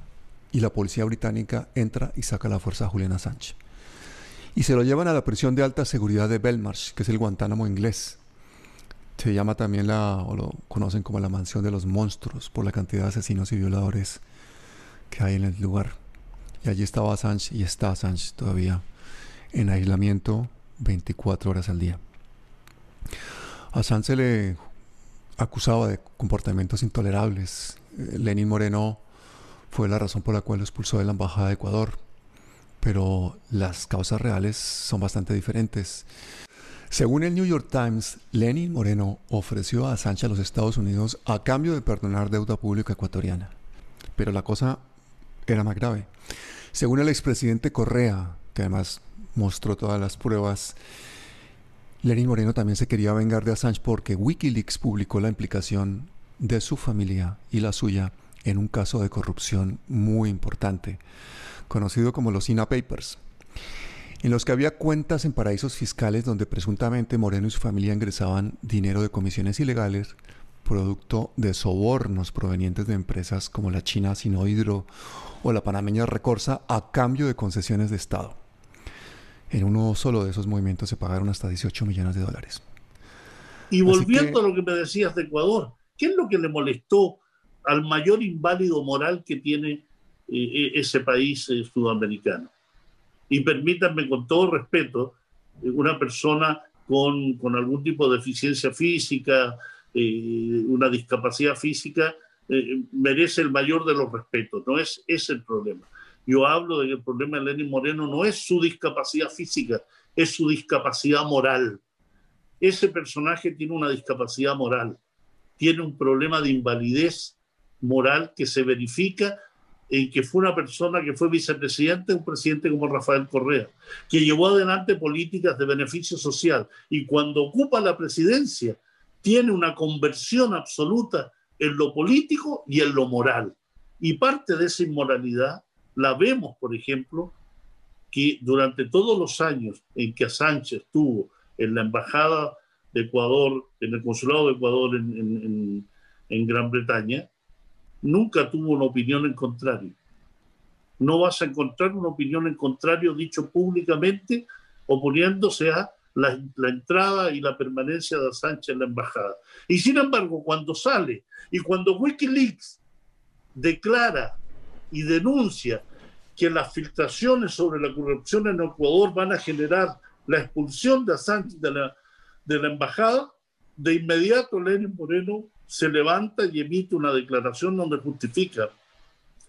y 0.51 0.61
la 0.61 0.71
policía 0.71 1.05
británica 1.05 1.69
entra 1.75 2.13
y 2.17 2.23
saca 2.23 2.49
la 2.49 2.59
fuerza 2.59 2.87
a 2.87 2.89
Juliana 2.89 3.19
Sánchez. 3.19 3.57
Y 4.55 4.65
se 4.65 4.75
lo 4.75 4.83
llevan 4.83 5.09
a 5.09 5.15
la 5.15 5.25
prisión 5.25 5.55
de 5.55 5.63
alta 5.63 5.85
seguridad 5.85 6.29
de 6.29 6.39
Belmarsh, 6.39 6.93
que 6.93 7.05
es 7.05 7.09
el 7.09 7.19
Guantánamo 7.19 7.67
inglés. 7.67 8.19
Se 9.17 9.33
llama 9.33 9.55
también 9.55 9.89
o 9.89 10.35
lo 10.37 10.51
conocen 10.69 11.03
como 11.03 11.21
la 11.21 11.29
mansión 11.29 11.63
de 11.63 11.71
los 11.71 11.87
monstruos, 11.87 12.51
por 12.51 12.65
la 12.65 12.73
cantidad 12.73 13.03
de 13.03 13.09
asesinos 13.11 13.53
y 13.53 13.57
violadores 13.57 14.21
que 15.13 15.23
hay 15.23 15.35
en 15.35 15.45
el 15.45 15.61
lugar. 15.61 15.93
Y 16.65 16.71
allí 16.71 16.83
estaba 16.83 17.17
Sánchez 17.17 17.53
y 17.53 17.63
está 17.63 17.95
Sánchez 17.95 18.33
todavía 18.33 18.81
en 19.53 19.69
aislamiento 19.69 20.49
24 20.79 21.51
horas 21.51 21.69
al 21.69 21.79
día. 21.79 21.99
A 23.73 23.83
Sanz 23.83 24.07
se 24.07 24.17
le 24.17 24.57
acusaba 25.37 25.89
de 25.89 26.01
comportamientos 26.17 26.83
intolerables. 26.83 27.77
Eh, 27.99 28.19
Lenín 28.19 28.49
Moreno 28.49 28.99
fue 29.71 29.89
la 29.89 29.99
razón 29.99 30.23
por 30.23 30.35
la 30.35 30.41
cual 30.41 30.59
lo 30.59 30.65
expulsó 30.65 30.99
de 30.99 31.05
la 31.05 31.13
Embajada 31.13 31.49
de 31.49 31.55
Ecuador. 31.55 31.99
Pero 32.81 33.39
las 33.51 33.87
causas 33.87 34.21
reales 34.21 34.57
son 34.57 35.01
bastante 35.01 35.35
diferentes. 35.35 36.05
Según 36.91 37.23
el 37.23 37.35
New 37.35 37.45
York 37.45 37.69
Times, 37.71 38.19
Lenin 38.33 38.73
Moreno 38.73 39.19
ofreció 39.31 39.87
a 39.87 39.97
Sánchez 39.97 40.25
a 40.25 40.29
los 40.29 40.39
Estados 40.39 40.77
Unidos 40.77 41.19
a 41.25 41.43
cambio 41.43 41.75
de 41.75 41.81
perdonar 41.81 42.29
deuda 42.29 42.57
pública 42.57 42.93
ecuatoriana. 42.93 43.51
Pero 44.17 44.33
la 44.33 44.43
cosa 44.43 44.79
era 45.47 45.65
más 45.65 45.75
grave. 45.75 46.07
Según 46.73 47.01
el 47.01 47.09
expresidente 47.09 47.73
Correa, 47.73 48.37
que 48.55 48.63
además 48.63 49.01
mostró 49.35 49.77
todas 49.77 50.01
las 50.01 50.17
pruebas, 50.17 50.75
Lenin 52.03 52.27
Moreno 52.27 52.53
también 52.55 52.77
se 52.77 52.89
quería 52.89 53.13
vengar 53.13 53.45
de 53.45 53.53
Assange 53.53 53.81
porque 53.81 54.17
Wikileaks 54.17 54.79
publicó 54.79 55.21
la 55.21 55.29
implicación 55.29 56.09
de 56.39 56.61
su 56.61 56.77
familia 56.77 57.39
y 57.51 57.61
la 57.61 57.73
suya 57.73 58.13
en 58.45 58.59
un 58.59 58.69
caso 58.69 59.01
de 59.01 59.11
corrupción 59.11 59.79
muy 59.87 60.29
importante, 60.29 60.99
conocido 61.69 62.13
como 62.13 62.33
los 62.33 62.49
INA 62.51 62.69
Papers, 62.69 63.19
en 64.23 64.31
los 64.31 64.45
que 64.45 64.53
había 64.53 64.77
cuentas 64.77 65.25
en 65.25 65.33
paraísos 65.33 65.77
fiscales 65.77 66.25
donde 66.25 66.47
presuntamente 66.47 67.19
Moreno 67.19 67.47
y 67.47 67.51
su 67.51 67.61
familia 67.61 67.95
ingresaban 67.95 68.59
dinero 68.63 69.03
de 69.03 69.09
comisiones 69.09 69.61
ilegales, 69.61 70.17
producto 70.63 71.33
de 71.37 71.55
sobornos 71.55 72.33
provenientes 72.33 72.87
de 72.87 72.95
empresas 72.95 73.51
como 73.51 73.71
la 73.71 73.83
China 73.83 74.15
Sinohidro 74.15 74.87
o 75.43 75.53
la 75.53 75.63
panameña 75.63 76.07
Recorsa 76.07 76.63
a 76.69 76.91
cambio 76.91 77.27
de 77.27 77.35
concesiones 77.35 77.91
de 77.91 77.97
Estado. 77.97 78.35
En 79.51 79.65
uno 79.65 79.95
solo 79.95 80.25
de 80.25 80.31
esos 80.31 80.47
movimientos 80.47 80.89
se 80.89 80.97
pagaron 80.97 81.29
hasta 81.29 81.49
18 81.49 81.85
millones 81.85 82.15
de 82.15 82.23
dólares. 82.23 82.63
Y 83.71 83.83
volviendo 83.83 84.41
a 84.41 84.49
lo 84.49 84.55
que 84.55 84.63
me 84.63 84.73
decías 84.73 85.15
de 85.15 85.23
Ecuador, 85.23 85.73
¿qué 85.97 86.07
es 86.07 86.17
lo 86.17 86.29
que 86.29 86.39
le 86.39 86.49
molestó 86.49 87.19
al 87.65 87.83
mayor 87.83 88.23
inválido 88.23 88.83
moral 88.83 89.23
que 89.25 89.37
tiene 89.37 89.85
eh, 90.29 90.51
eh, 90.53 90.73
ese 90.77 91.01
país 91.01 91.49
eh, 91.51 91.65
sudamericano. 91.73 92.51
Y 93.29 93.41
permítanme, 93.41 94.09
con 94.09 94.27
todo 94.27 94.51
respeto, 94.51 95.15
una 95.63 95.99
persona 95.99 96.61
con, 96.87 97.35
con, 97.35 97.57
algún 97.57 97.83
tipo 97.83 98.09
de 98.09 98.17
deficiencia 98.17 98.73
física, 98.73 99.57
una 99.95 100.89
discapacidad 100.89 101.57
física, 101.57 102.15
merece 102.93 103.43
el 103.43 103.51
mayor 103.51 103.85
de 103.85 103.95
los 103.95 104.11
respetos. 104.13 104.63
No 104.67 104.79
es 104.79 105.03
ese 105.07 105.35
el 105.35 105.45
problema. 105.45 105.89
Yo 106.27 106.47
hablo 106.47 106.81
de 106.81 106.89
que 106.89 106.93
el 106.95 107.03
problema 107.03 107.39
de 107.39 107.45
Lenin 107.45 107.71
Moreno 107.71 108.07
no 108.07 108.25
es 108.25 108.47
su 108.47 108.61
discapacidad 108.61 109.29
física, 109.29 109.83
es 110.15 110.35
su 110.35 110.49
discapacidad 110.49 111.25
moral. 111.25 111.81
Ese 112.61 112.89
personaje 112.89 113.51
tiene 113.51 113.73
una 113.73 113.91
discapacidad 113.91 114.55
moral, 114.55 114.97
tiene 115.57 115.83
un 115.83 115.99
problema 115.99 116.41
de 116.41 116.51
invalidez 116.51 117.37
moral 117.81 118.33
que 118.37 118.47
se 118.47 118.63
verifica 118.63 119.37
en 119.91 120.11
que 120.11 120.23
fue 120.23 120.41
una 120.41 120.55
persona 120.55 121.03
que 121.05 121.13
fue 121.13 121.29
vicepresidente, 121.29 122.15
un 122.15 122.25
presidente 122.25 122.71
como 122.71 122.89
Rafael 122.89 123.29
Correa, 123.29 123.69
que 124.09 124.21
llevó 124.21 124.49
adelante 124.49 124.95
políticas 124.95 125.59
de 125.59 125.67
beneficio 125.67 126.17
social 126.17 126.69
y 126.89 127.05
cuando 127.05 127.43
ocupa 127.43 127.81
la 127.81 127.97
presidencia 127.97 128.77
tiene 129.23 129.53
una 129.53 129.75
conversión 129.75 130.53
absoluta 130.53 131.33
en 131.59 131.77
lo 131.77 131.95
político 131.95 132.65
y 132.67 132.81
en 132.81 132.95
lo 132.95 133.09
moral. 133.09 133.55
Y 134.01 134.15
parte 134.15 134.57
de 134.57 134.67
esa 134.67 134.83
inmoralidad 134.83 135.63
la 135.95 136.15
vemos, 136.15 136.57
por 136.59 136.75
ejemplo, 136.75 137.33
que 138.11 138.39
durante 138.43 138.89
todos 138.89 139.19
los 139.19 139.41
años 139.41 139.83
en 139.95 140.15
que 140.15 140.29
Sánchez 140.29 140.83
estuvo 140.83 141.31
en 141.57 141.75
la 141.75 141.83
embajada 141.83 142.53
de 142.93 143.03
Ecuador, 143.03 143.71
en 143.81 143.95
el 143.95 144.03
consulado 144.03 144.49
de 144.49 144.55
Ecuador 144.55 144.97
en 144.97 146.47
Gran 146.47 146.71
Bretaña, 146.71 147.29
nunca 148.03 148.51
tuvo 148.51 148.73
una 148.73 148.85
opinión 148.85 149.25
en 149.25 149.35
contrario. 149.35 149.93
No 150.99 151.21
vas 151.21 151.41
a 151.41 151.47
encontrar 151.47 151.95
una 151.95 152.09
opinión 152.09 152.47
en 152.47 152.55
contrario 152.55 153.15
dicho 153.15 153.51
públicamente 153.51 154.47
oponiéndose 154.87 155.71
a 155.71 155.91
la, 156.15 156.39
entrada 156.69 157.31
y 157.31 157.41
la 157.41 157.57
permanencia 157.57 158.19
de 158.19 158.33
Sánchez 158.33 158.75
en 158.75 158.81
la 158.81 158.87
embajada. 158.87 159.35
Y 159.69 159.79
sin 159.79 159.99
embargo, 159.99 160.43
cuando 160.45 160.75
sale 160.75 161.25
y 161.51 161.59
cuando 161.59 161.99
Wikileaks 161.99 162.81
declara 163.55 164.37
y 164.91 165.03
denuncia 165.03 165.83
que 166.37 166.51
las 166.51 166.73
filtraciones 166.73 167.53
sobre 167.53 167.81
la 167.81 167.95
corrupción 167.95 168.49
en 168.49 168.63
Ecuador 168.63 169.15
van 169.15 169.33
a 169.33 169.39
generar 169.39 169.89
la 170.27 170.41
expulsión 170.41 171.05
de 171.05 171.19
Sánchez 171.19 171.61
de 171.61 171.71
la, 171.71 171.97
de 172.45 172.59
la 172.59 172.69
embajada, 172.69 173.31
de 173.77 173.95
inmediato 173.95 174.61
Lenin 174.61 174.95
Moreno 174.97 175.49
se 175.67 175.89
levanta 175.89 176.45
y 176.45 176.61
emite 176.61 176.95
una 176.95 177.13
declaración 177.13 177.77
donde 177.77 177.99
justifica 177.99 178.71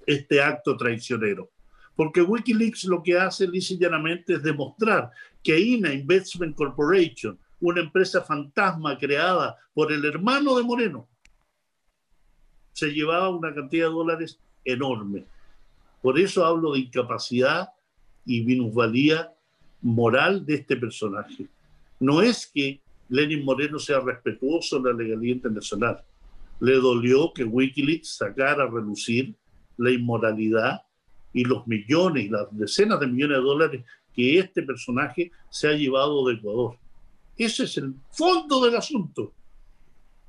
este 0.06 0.42
acto 0.42 0.76
traicionero. 0.78 1.50
Porque 1.96 2.22
Wikileaks 2.22 2.86
lo 2.86 3.04
que 3.04 3.18
hace 3.18 3.48
lisa 3.48 3.76
llanamente 3.78 4.34
es 4.34 4.44
demostrar 4.44 5.12
que 5.44 5.60
INA 5.60 5.94
Investment 5.94 6.56
Corporation, 6.56 7.38
una 7.60 7.82
empresa 7.82 8.22
fantasma 8.22 8.98
creada 8.98 9.58
por 9.74 9.92
el 9.92 10.04
hermano 10.06 10.56
de 10.56 10.64
Moreno, 10.64 11.08
se 12.72 12.92
llevaba 12.92 13.30
una 13.30 13.54
cantidad 13.54 13.88
de 13.88 13.94
dólares 13.94 14.40
enorme. 14.66 15.26
Por 16.02 16.20
eso 16.20 16.46
hablo 16.46 16.74
de 16.74 16.80
incapacidad 16.80 17.70
y 18.26 18.44
minusvalía 18.44 19.34
moral 19.82 20.46
de 20.46 20.56
este 20.56 20.76
personaje. 20.78 21.48
No 22.00 22.22
es 22.22 22.48
que 22.48 22.82
Lenin 23.10 23.46
Moreno 23.46 23.78
sea 23.80 24.00
respetuoso 24.00 24.80
de 24.80 24.92
la 24.92 24.98
legalidad 24.98 25.36
internacional 25.36 26.04
le 26.64 26.76
dolió 26.76 27.34
que 27.34 27.44
Wikileaks 27.44 28.16
sacara 28.16 28.64
a 28.64 28.70
relucir 28.70 29.36
la 29.78 29.92
inmoralidad 29.92 30.84
y 31.34 31.44
los 31.44 31.68
millones, 31.68 32.32
las 32.32 32.48
decenas 32.52 33.02
de 33.02 33.08
millones 33.08 33.38
de 33.38 33.44
dólares 33.44 33.86
que 34.14 34.40
este 34.40 34.64
personaje 34.64 35.32
se 35.50 35.68
ha 35.68 35.74
llevado 35.74 36.26
de 36.28 36.36
Ecuador. 36.36 36.78
Ese 37.38 37.64
es 37.64 37.78
el 37.78 37.96
fondo 38.12 38.64
del 38.64 38.76
asunto. 38.76 39.34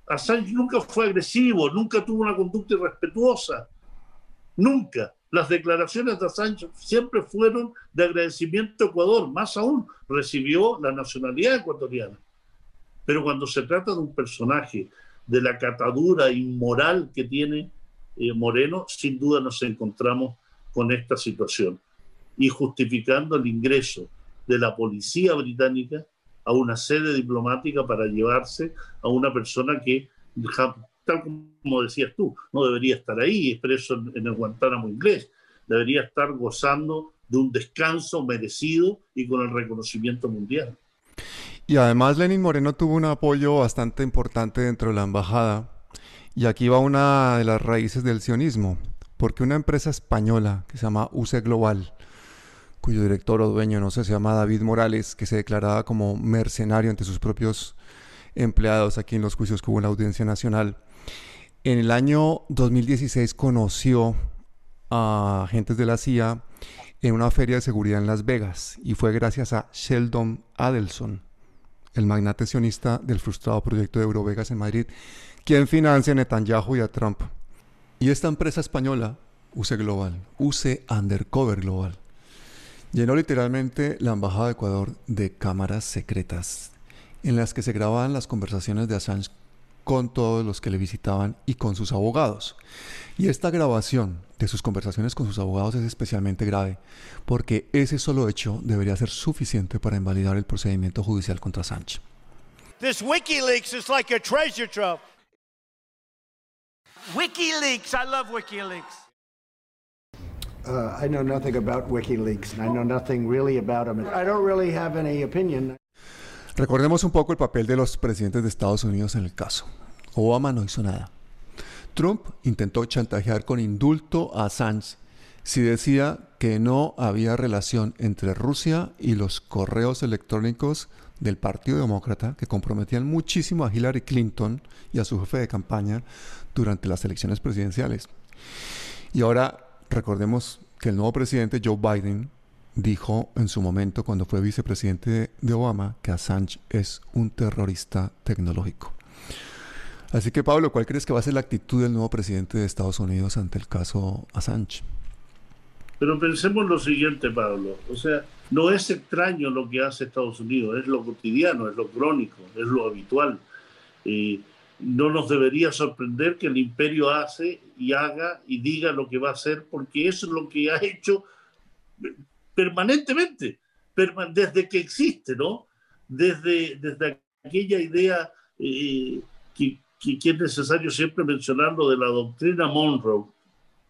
Assange 0.07 0.53
nunca 0.53 0.81
fue 0.81 1.07
agresivo, 1.07 1.71
nunca 1.71 2.05
tuvo 2.05 2.23
una 2.23 2.37
conducta 2.37 2.75
irrespetuosa, 2.75 3.69
nunca. 4.57 5.14
Las 5.31 5.49
declaraciones 5.49 6.19
de 6.19 6.26
Assange 6.26 6.69
siempre 6.75 7.23
fueron 7.23 7.73
de 7.93 8.05
agradecimiento 8.05 8.85
a 8.85 8.88
Ecuador, 8.88 9.29
más 9.29 9.57
aún 9.57 9.87
recibió 10.09 10.79
la 10.81 10.93
nacionalidad 10.93 11.57
ecuatoriana. 11.57 12.19
Pero 13.05 13.23
cuando 13.23 13.47
se 13.47 13.62
trata 13.62 13.93
de 13.93 13.99
un 13.99 14.14
personaje 14.14 14.88
de 15.26 15.43
la 15.43 15.59
catadura 15.59 16.31
inmoral 16.31 17.11
que 17.14 17.25
tiene 17.25 17.71
eh, 18.17 18.33
Moreno, 18.33 18.87
sin 18.88 19.19
duda 19.19 19.41
nos 19.41 19.62
encontramos 19.62 20.37
con 20.73 20.93
esta 20.93 21.17
situación 21.17 21.81
y 22.37 22.49
justificando 22.49 23.37
el 23.37 23.47
ingreso 23.47 24.09
de 24.47 24.59
la 24.59 24.76
policía 24.76 25.35
británica 25.35 26.05
a 26.45 26.53
una 26.53 26.76
sede 26.76 27.14
diplomática 27.14 27.87
para 27.87 28.07
llevarse 28.07 28.75
a 29.03 29.09
una 29.09 29.33
persona 29.33 29.81
que, 29.85 30.09
tal 31.05 31.23
como 31.62 31.83
decías 31.83 32.12
tú, 32.17 32.35
no 32.53 32.64
debería 32.64 32.97
estar 32.97 33.19
ahí, 33.19 33.53
expreso 33.53 34.03
en 34.14 34.26
el 34.26 34.35
Guantánamo 34.35 34.88
inglés, 34.88 35.31
debería 35.67 36.03
estar 36.03 36.33
gozando 36.33 37.12
de 37.29 37.38
un 37.38 37.50
descanso 37.50 38.25
merecido 38.25 39.00
y 39.14 39.26
con 39.26 39.41
el 39.43 39.53
reconocimiento 39.53 40.29
mundial. 40.29 40.76
Y 41.67 41.76
además 41.76 42.19
Lenin 42.19 42.43
Moreno 42.43 42.75
tuvo 42.75 42.95
un 42.95 43.07
apoyo 43.07 43.59
bastante 43.59 44.03
importante 44.03 44.61
dentro 44.61 44.91
de 44.91 44.97
la 44.97 45.05
embajada. 45.05 45.71
Y 46.35 46.47
aquí 46.47 46.69
va 46.69 46.79
una 46.79 47.38
de 47.38 47.45
las 47.45 47.62
raíces 47.62 48.05
del 48.05 48.21
sionismo, 48.21 48.76
porque 49.17 49.43
una 49.43 49.55
empresa 49.55 49.88
española 49.88 50.64
que 50.69 50.76
se 50.76 50.85
llama 50.85 51.09
UC 51.12 51.43
Global, 51.43 51.95
cuyo 52.85 53.00
director 53.00 53.41
o 53.41 53.49
dueño, 53.49 53.81
no 53.81 53.91
sé, 53.91 54.05
se 54.05 54.12
llama 54.12 54.35
David 54.35 54.61
Morales, 54.61 55.17
que 55.17 55.25
se 55.25 55.37
declaraba 55.37 55.87
como 55.87 56.17
mercenario 56.17 56.91
ante 56.91 57.05
sus 57.05 57.19
propios 57.19 57.76
empleados 58.35 58.99
aquí 58.99 59.17
en 59.17 59.23
los 59.23 59.37
juicios 59.37 59.62
que 59.62 59.71
hubo 59.71 59.79
en 59.79 59.85
la 59.85 59.88
Audiencia 59.88 60.26
Nacional, 60.26 60.76
en 61.62 61.79
el 61.79 61.91
año 61.91 62.43
2016 62.50 63.33
conoció 63.33 64.14
a 64.91 65.45
agentes 65.45 65.79
de 65.79 65.87
la 65.87 65.97
CIA 65.97 66.45
en 67.00 67.14
una 67.14 67.31
feria 67.31 67.57
de 67.57 67.62
seguridad 67.62 68.00
en 68.00 68.07
Las 68.07 68.26
Vegas 68.26 68.76
y 68.85 68.93
fue 68.97 69.12
gracias 69.12 69.55
a 69.55 69.71
Sheldon 69.73 70.45
Adelson, 70.55 71.23
el 71.95 72.05
magnate 72.05 72.45
sionista 72.45 73.00
del 73.03 73.19
frustrado 73.19 73.62
proyecto 73.62 73.99
de 73.99 74.05
Eurovegas 74.05 74.50
en 74.50 74.59
Madrid, 74.59 74.85
quien 75.45 75.69
financia 75.69 76.12
a 76.12 76.17
Netanyahu 76.17 76.76
y 76.76 76.81
a 76.81 76.88
Trump. 76.88 77.23
Y 77.99 78.11
esta 78.11 78.29
empresa 78.29 78.61
española, 78.61 79.17
UC 79.55 79.71
Global, 79.79 80.21
UC 80.37 80.83
Undercover 80.91 81.62
Global, 81.62 81.99
llenó 82.95 83.17
literalmente 83.17 83.97
la 84.01 84.13
Embajada 84.13 84.47
de 84.47 84.53
Ecuador 84.53 84.97
de 85.09 85.33
cámaras 85.33 85.85
secretas 85.85 86.71
en 87.25 87.37
las 87.37 87.53
que 87.53 87.63
se 87.63 87.73
grababan 87.73 88.13
las 88.13 88.29
conversaciones 88.29 88.87
de 88.87 88.95
Assange 88.95 89.31
con 89.83 90.13
todos 90.13 90.47
los 90.47 90.61
que 90.61 90.71
le 90.71 90.79
visitaban 90.79 91.37
y 91.45 91.55
con 91.57 91.75
sus 91.75 91.93
abogados. 91.93 92.57
Y 93.19 93.29
esta 93.29 93.51
grabación 93.51 94.23
de 94.39 94.49
sus 94.49 94.63
conversaciones 94.63 95.15
con 95.15 95.27
sus 95.27 95.39
abogados 95.39 95.75
es 95.75 95.83
especialmente 95.83 96.47
grave, 96.47 96.79
porque 97.27 97.69
ese 97.73 97.99
solo 97.99 98.29
hecho 98.29 98.61
debería 98.63 98.97
ser 98.97 99.11
suficiente 99.11 99.81
para 99.81 99.97
invalidar 99.97 100.37
el 100.37 100.45
procedimiento 100.45 101.03
judicial 101.03 101.41
contra 101.41 101.65
Sánchez. 101.65 102.01
This 102.79 103.03
WikiLeaks 103.03 103.75
is 103.75 103.89
like 103.89 104.15
a 104.15 104.21
treasure 104.21 104.69
trove. 104.69 105.01
WikiLeaks, 107.15 107.93
I 107.95 108.05
love 108.05 108.31
WikiLeaks. 108.31 109.03
Uh, 110.66 110.97
I 110.99 111.09
know 111.09 111.23
nothing 111.23 111.56
about 111.56 111.90
WikiLeaks, 111.90 112.54
and 112.54 112.62
I 112.62 112.68
know 112.68 112.85
nothing 112.85 113.28
really 113.28 113.59
about 113.59 113.87
them. 113.87 114.06
I 114.06 114.25
don't 114.25 114.44
really 114.44 114.73
have 114.73 114.99
any 114.99 115.23
opinion. 115.23 115.76
Recordemos 116.56 117.04
un 117.04 117.11
poco 117.11 117.33
el 117.33 117.38
papel 117.38 117.66
de 117.66 117.76
los 117.76 117.97
presidentes 117.97 118.42
de 118.42 118.49
Estados 118.49 118.85
Unidos 118.85 119.14
en 119.14 119.25
el 119.25 119.35
caso. 119.35 119.66
Obama 120.14 120.52
no 120.52 120.64
hizo 120.64 120.83
nada. 120.83 121.11
Trump 121.94 122.23
intentó 122.44 122.85
chantajear 122.87 123.44
con 123.44 123.61
indulto 123.61 124.30
a 124.35 124.47
Assange 124.47 124.97
si 125.42 125.61
decía 125.61 126.30
que 126.38 126.59
no 126.59 126.94
había 126.97 127.37
relación 127.37 127.94
entre 127.99 128.33
Rusia 128.35 128.92
y 128.99 129.14
los 129.14 129.40
correos 129.40 130.02
electrónicos 130.02 130.88
del 131.21 131.37
Partido 131.37 131.78
Demócrata 131.78 132.35
que 132.38 132.47
comprometían 132.47 133.06
muchísimo 133.06 133.64
a 133.64 133.75
Hillary 133.75 134.00
Clinton 134.00 134.62
y 134.92 135.00
a 135.00 135.04
su 135.04 135.21
jefe 135.21 135.38
de 135.38 135.49
campaña 135.49 136.02
durante 136.54 136.88
las 136.88 137.04
elecciones 137.04 137.40
presidenciales. 137.40 138.09
Y 139.12 139.23
ahora 139.23 139.63
recordemos 139.91 140.61
que 140.81 140.91
el 140.91 140.97
nuevo 140.97 141.12
presidente 141.12 141.61
Joe 141.64 141.76
Biden 141.76 142.31
dijo 142.75 143.31
en 143.37 143.49
su 143.49 143.62
momento 143.62 144.05
cuando 144.05 144.25
fue 144.25 144.41
vicepresidente 144.41 145.31
de 145.41 145.53
Obama 145.53 145.97
que 146.03 146.11
Assange 146.11 146.59
es 146.71 147.00
un 147.12 147.31
terrorista 147.31 148.12
tecnológico. 148.25 148.93
Así 150.12 150.31
que 150.31 150.45
Pablo, 150.45 150.71
¿cuál 150.71 150.87
crees 150.87 151.07
que 151.07 151.12
va 151.12 151.19
a 151.19 151.23
ser 151.23 151.35
la 151.35 151.41
actitud 151.41 151.83
del 151.83 151.93
nuevo 151.93 152.09
presidente 152.11 152.59
de 152.59 152.64
Estados 152.64 153.00
Unidos 153.00 153.37
ante 153.37 153.59
el 153.59 153.67
caso 153.67 154.26
Assange? 154.33 154.83
Pero 155.99 156.19
pensemos 156.19 156.67
lo 156.67 156.79
siguiente, 156.79 157.31
Pablo. 157.31 157.79
O 157.91 157.97
sea, 157.97 158.25
no 158.50 158.71
es 158.71 158.91
extraño 158.91 159.50
lo 159.50 159.69
que 159.69 159.83
hace 159.83 160.05
Estados 160.05 160.38
Unidos, 160.41 160.79
es 160.79 160.87
lo 160.87 161.05
cotidiano, 161.05 161.69
es 161.69 161.76
lo 161.76 161.88
crónico, 161.88 162.37
es 162.55 162.67
lo 162.67 162.87
habitual. 162.87 163.38
No 164.81 165.11
nos 165.11 165.28
debería 165.28 165.73
sorprender 165.73 166.37
que 166.37 166.47
el 166.47 166.57
imperio 166.57 167.11
hace 167.11 167.61
y 167.78 167.93
haga 167.93 168.43
y 168.47 168.61
diga 168.61 168.93
lo 168.93 169.09
que 169.09 169.19
va 169.19 169.31
a 169.31 169.35
hacer, 169.35 169.66
porque 169.71 170.09
eso 170.09 170.26
es 170.26 170.33
lo 170.33 170.49
que 170.49 170.71
ha 170.71 170.83
hecho 170.83 171.25
permanentemente, 172.54 173.59
desde 174.33 174.69
que 174.69 174.78
existe, 174.78 175.37
¿no? 175.37 175.66
Desde, 176.09 176.76
desde 176.76 177.21
aquella 177.43 177.81
idea 177.81 178.33
eh, 178.59 179.21
que, 179.54 179.78
que, 180.00 180.31
es 180.31 180.38
necesario 180.38 180.90
siempre 180.90 181.25
mencionarlo 181.25 181.88
de 181.88 181.97
la 181.97 182.07
doctrina 182.07 182.66
Monroe, 182.66 183.26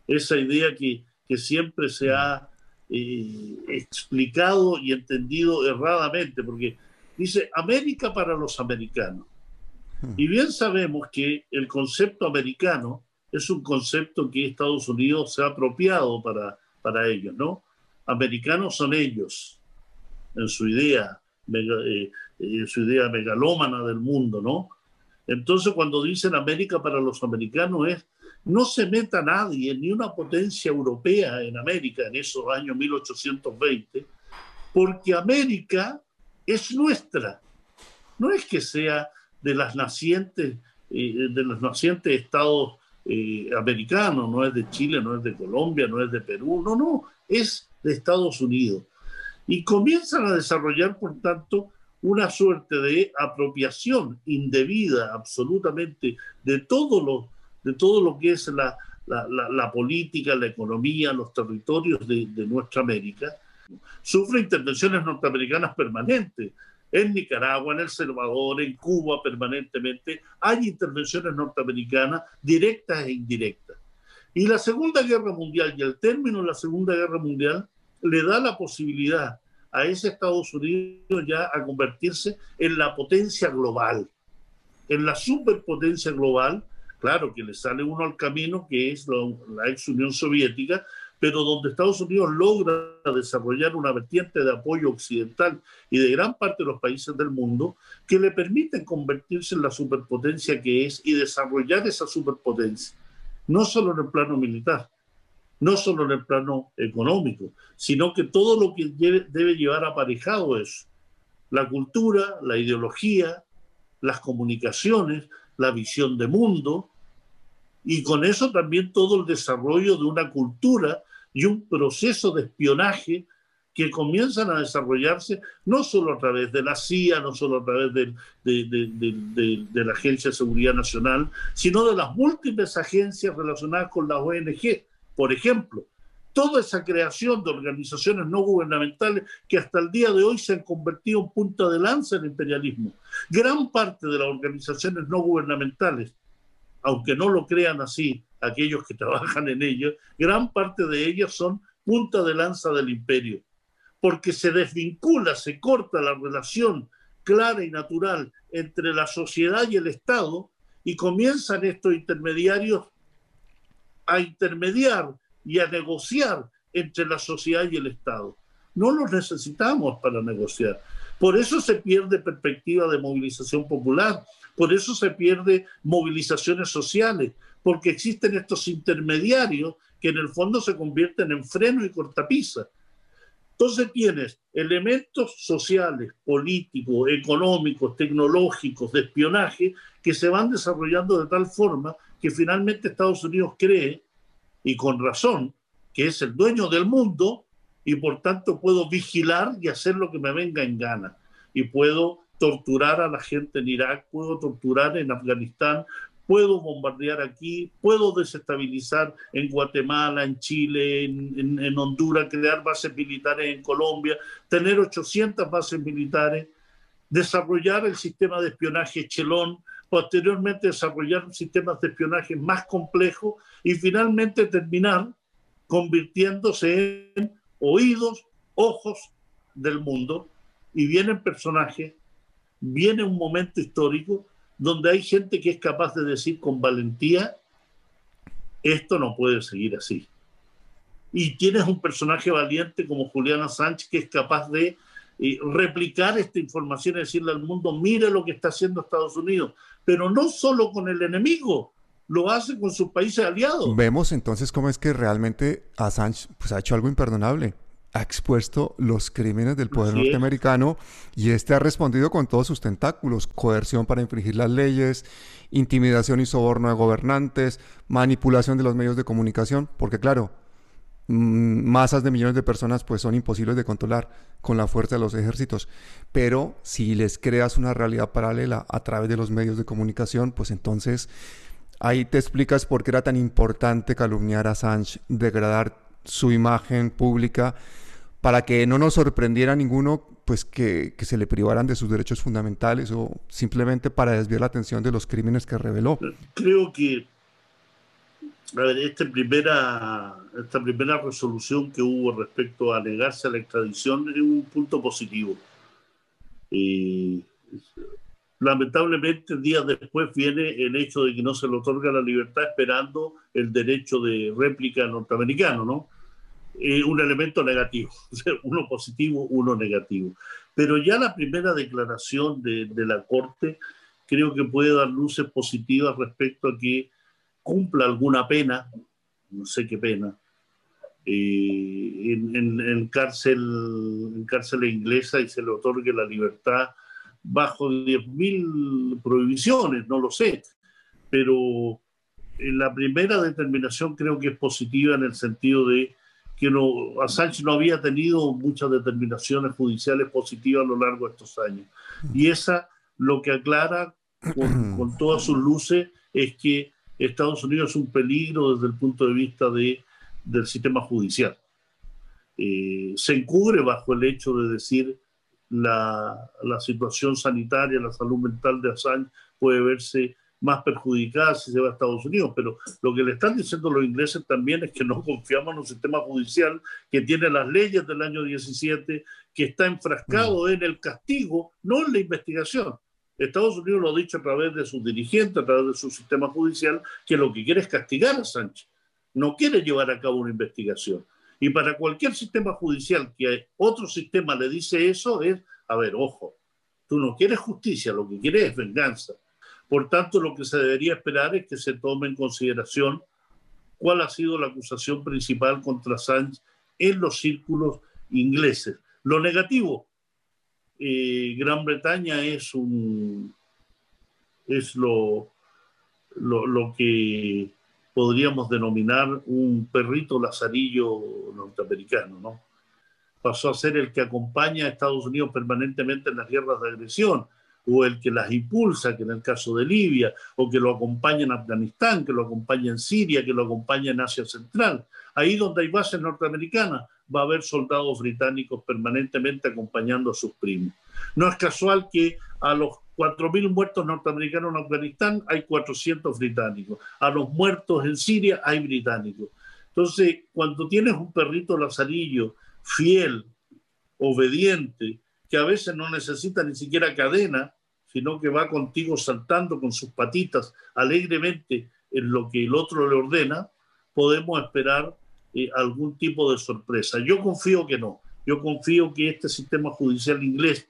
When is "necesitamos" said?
169.11-170.01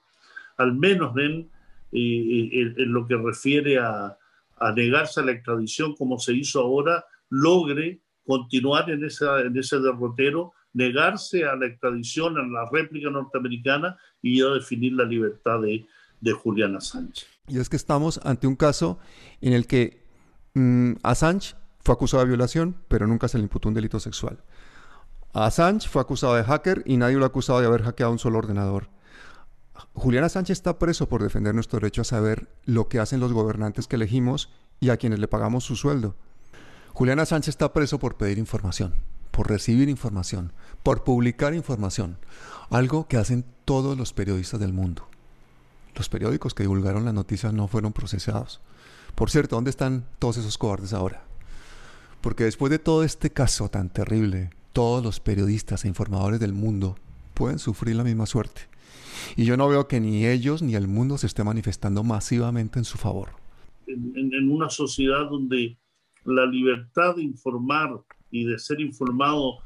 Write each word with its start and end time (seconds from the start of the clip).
al 0.56 0.74
menos 0.74 1.16
en, 1.16 1.48
en, 1.94 2.92
lo 2.92 3.06
que 3.06 3.16
refiere 3.16 3.78
a, 3.78 4.16
negarse 4.74 5.20
a 5.20 5.24
la 5.24 5.32
extradición 5.32 5.94
como 5.94 6.18
se 6.18 6.32
hizo 6.32 6.60
ahora, 6.60 7.04
logre 7.30 8.00
continuar 8.26 8.90
en 8.90 9.04
ese 9.04 9.78
derrotero, 9.78 10.52
negarse 10.72 11.44
a 11.44 11.54
la 11.56 11.66
extradición, 11.66 12.38
a 12.38 12.42
la 12.42 12.68
réplica 12.70 13.10
norteamericana 13.10 13.96
y 14.22 14.40
a 14.42 14.48
definir 14.48 14.94
la 14.94 15.04
libertad 15.04 15.60
de, 15.60 15.86
de 16.20 16.32
Juliana 16.32 16.80
Sánchez. 16.80 17.28
Y 17.48 17.58
es 17.58 17.68
que 17.68 17.76
estamos 17.76 18.18
ante 18.24 18.46
un 18.46 18.56
caso 18.56 18.98
en 19.40 19.52
el 19.52 19.66
que 19.66 20.02
mmm, 20.54 20.94
Assange 21.02 21.54
fue 21.80 21.94
acusado 21.94 22.22
de 22.22 22.28
violación, 22.28 22.76
pero 22.88 23.06
nunca 23.06 23.28
se 23.28 23.38
le 23.38 23.44
imputó 23.44 23.68
un 23.68 23.74
delito 23.74 24.00
sexual. 24.00 24.42
Assange 25.34 25.88
fue 25.88 26.00
acusado 26.00 26.34
de 26.36 26.44
hacker 26.44 26.82
y 26.86 26.96
nadie 26.96 27.16
lo 27.16 27.24
ha 27.24 27.28
acusado 27.28 27.60
de 27.60 27.66
haber 27.66 27.82
hackeado 27.82 28.12
un 28.12 28.18
solo 28.18 28.38
ordenador. 28.38 28.88
Juliana 29.94 30.28
Sánchez 30.28 30.58
está 30.58 30.78
preso 30.78 31.08
por 31.08 31.22
defender 31.22 31.54
nuestro 31.54 31.80
derecho 31.80 32.02
a 32.02 32.04
saber 32.04 32.48
lo 32.64 32.88
que 32.88 33.00
hacen 33.00 33.20
los 33.20 33.32
gobernantes 33.32 33.86
que 33.86 33.96
elegimos 33.96 34.50
y 34.80 34.90
a 34.90 34.96
quienes 34.96 35.18
le 35.18 35.28
pagamos 35.28 35.64
su 35.64 35.76
sueldo. 35.76 36.14
Juliana 36.92 37.26
Sánchez 37.26 37.48
está 37.50 37.72
preso 37.72 37.98
por 37.98 38.16
pedir 38.16 38.38
información, 38.38 38.94
por 39.30 39.48
recibir 39.48 39.88
información, 39.88 40.52
por 40.82 41.02
publicar 41.02 41.54
información, 41.54 42.18
algo 42.70 43.08
que 43.08 43.16
hacen 43.16 43.44
todos 43.64 43.98
los 43.98 44.12
periodistas 44.12 44.60
del 44.60 44.72
mundo. 44.72 45.08
Los 45.96 46.08
periódicos 46.08 46.54
que 46.54 46.64
divulgaron 46.64 47.04
las 47.04 47.14
noticias 47.14 47.52
no 47.52 47.68
fueron 47.68 47.92
procesados. 47.92 48.60
Por 49.14 49.30
cierto, 49.30 49.56
¿dónde 49.56 49.70
están 49.70 50.06
todos 50.18 50.36
esos 50.36 50.58
cobardes 50.58 50.92
ahora? 50.92 51.24
Porque 52.20 52.44
después 52.44 52.70
de 52.70 52.78
todo 52.78 53.04
este 53.04 53.30
caso 53.30 53.68
tan 53.68 53.90
terrible, 53.90 54.50
todos 54.72 55.04
los 55.04 55.20
periodistas 55.20 55.84
e 55.84 55.88
informadores 55.88 56.40
del 56.40 56.52
mundo 56.52 56.96
pueden 57.34 57.58
sufrir 57.58 57.96
la 57.96 58.04
misma 58.04 58.26
suerte. 58.26 58.73
Y 59.36 59.44
yo 59.44 59.56
no 59.56 59.68
veo 59.68 59.88
que 59.88 60.00
ni 60.00 60.26
ellos 60.26 60.62
ni 60.62 60.74
el 60.74 60.88
mundo 60.88 61.18
se 61.18 61.26
esté 61.26 61.44
manifestando 61.44 62.02
masivamente 62.02 62.78
en 62.78 62.84
su 62.84 62.98
favor. 62.98 63.30
En, 63.86 64.50
una 64.50 64.70
sociedad 64.70 65.28
donde 65.28 65.76
la 66.24 66.46
libertad 66.46 67.16
de 67.16 67.22
informar 67.22 68.00
y 68.30 68.44
de 68.44 68.58
ser 68.58 68.80
informado 68.80 69.58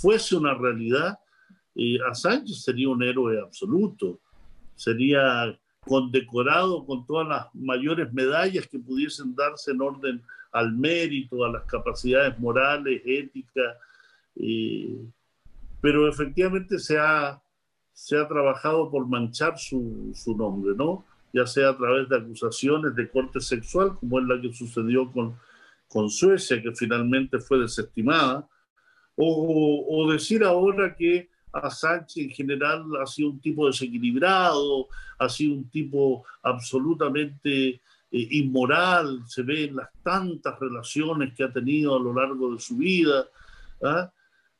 fuese 0.00 0.36
una 0.36 0.54
realidad, 0.54 1.18
eh, 1.74 1.98
Assange 2.08 2.54
sería 2.54 2.88
un 2.88 3.02
héroe 3.02 3.40
absoluto, 3.40 4.20
sería 4.76 5.58
condecorado 5.80 6.86
con 6.86 7.06
todas 7.06 7.28
las 7.28 7.54
mayores 7.54 8.12
medallas 8.12 8.66
que 8.68 8.78
pudiesen 8.78 9.34
darse 9.34 9.72
en 9.72 9.82
orden 9.82 10.22
al 10.52 10.72
mérito, 10.72 11.44
a 11.44 11.50
las 11.50 11.64
capacidades 11.64 12.38
morales, 12.38 13.02
éticas, 13.04 13.76
eh, 14.36 15.04
pero 15.80 16.08
efectivamente 16.08 16.78
se 16.78 16.96
ha, 16.98 17.40
se 17.94 18.18
ha 18.18 18.28
trabajado 18.28 18.90
por 18.90 19.06
manchar 19.06 19.56
su, 19.56 20.10
su, 20.14 20.36
nombre, 20.36 20.74
¿no? 20.76 21.04
Ya 21.32 21.46
sea 21.46 21.70
a 21.70 21.76
través 21.76 22.08
de 22.08 22.18
acusaciones 22.18 22.94
de 22.94 23.08
corte 23.08 23.40
sexual, 23.40 23.96
como 23.98 24.20
es 24.20 24.26
la 24.26 24.40
que 24.40 24.52
sucedió 24.52 25.10
con, 25.10 25.36
con 25.88 26.10
Suecia, 26.10 26.60
que 26.60 26.72
finalmente 26.74 27.38
fue 27.38 27.60
desestimada, 27.60 28.46
o, 29.16 30.10
decir 30.10 30.42
ahora 30.42 30.94
que 30.96 31.30
a 31.52 31.70
Sánchez 31.70 32.24
en 32.24 32.30
general 32.30 32.84
ha 33.00 33.06
sido 33.06 33.30
un 33.30 33.40
tipo 33.40 33.68
desequilibrado, 33.68 34.88
ha 35.18 35.28
sido 35.28 35.54
un 35.54 35.70
tipo 35.70 36.24
absolutamente 36.42 37.68
eh, 37.68 37.80
inmoral, 38.10 39.22
se 39.28 39.42
ve 39.42 39.64
en 39.66 39.76
las 39.76 39.88
tantas 40.02 40.58
relaciones 40.58 41.32
que 41.32 41.44
ha 41.44 41.52
tenido 41.52 41.94
a 41.96 42.00
lo 42.00 42.12
largo 42.12 42.52
de 42.52 42.58
su 42.58 42.76
vida. 42.76 43.28
¿ah? 43.84 44.10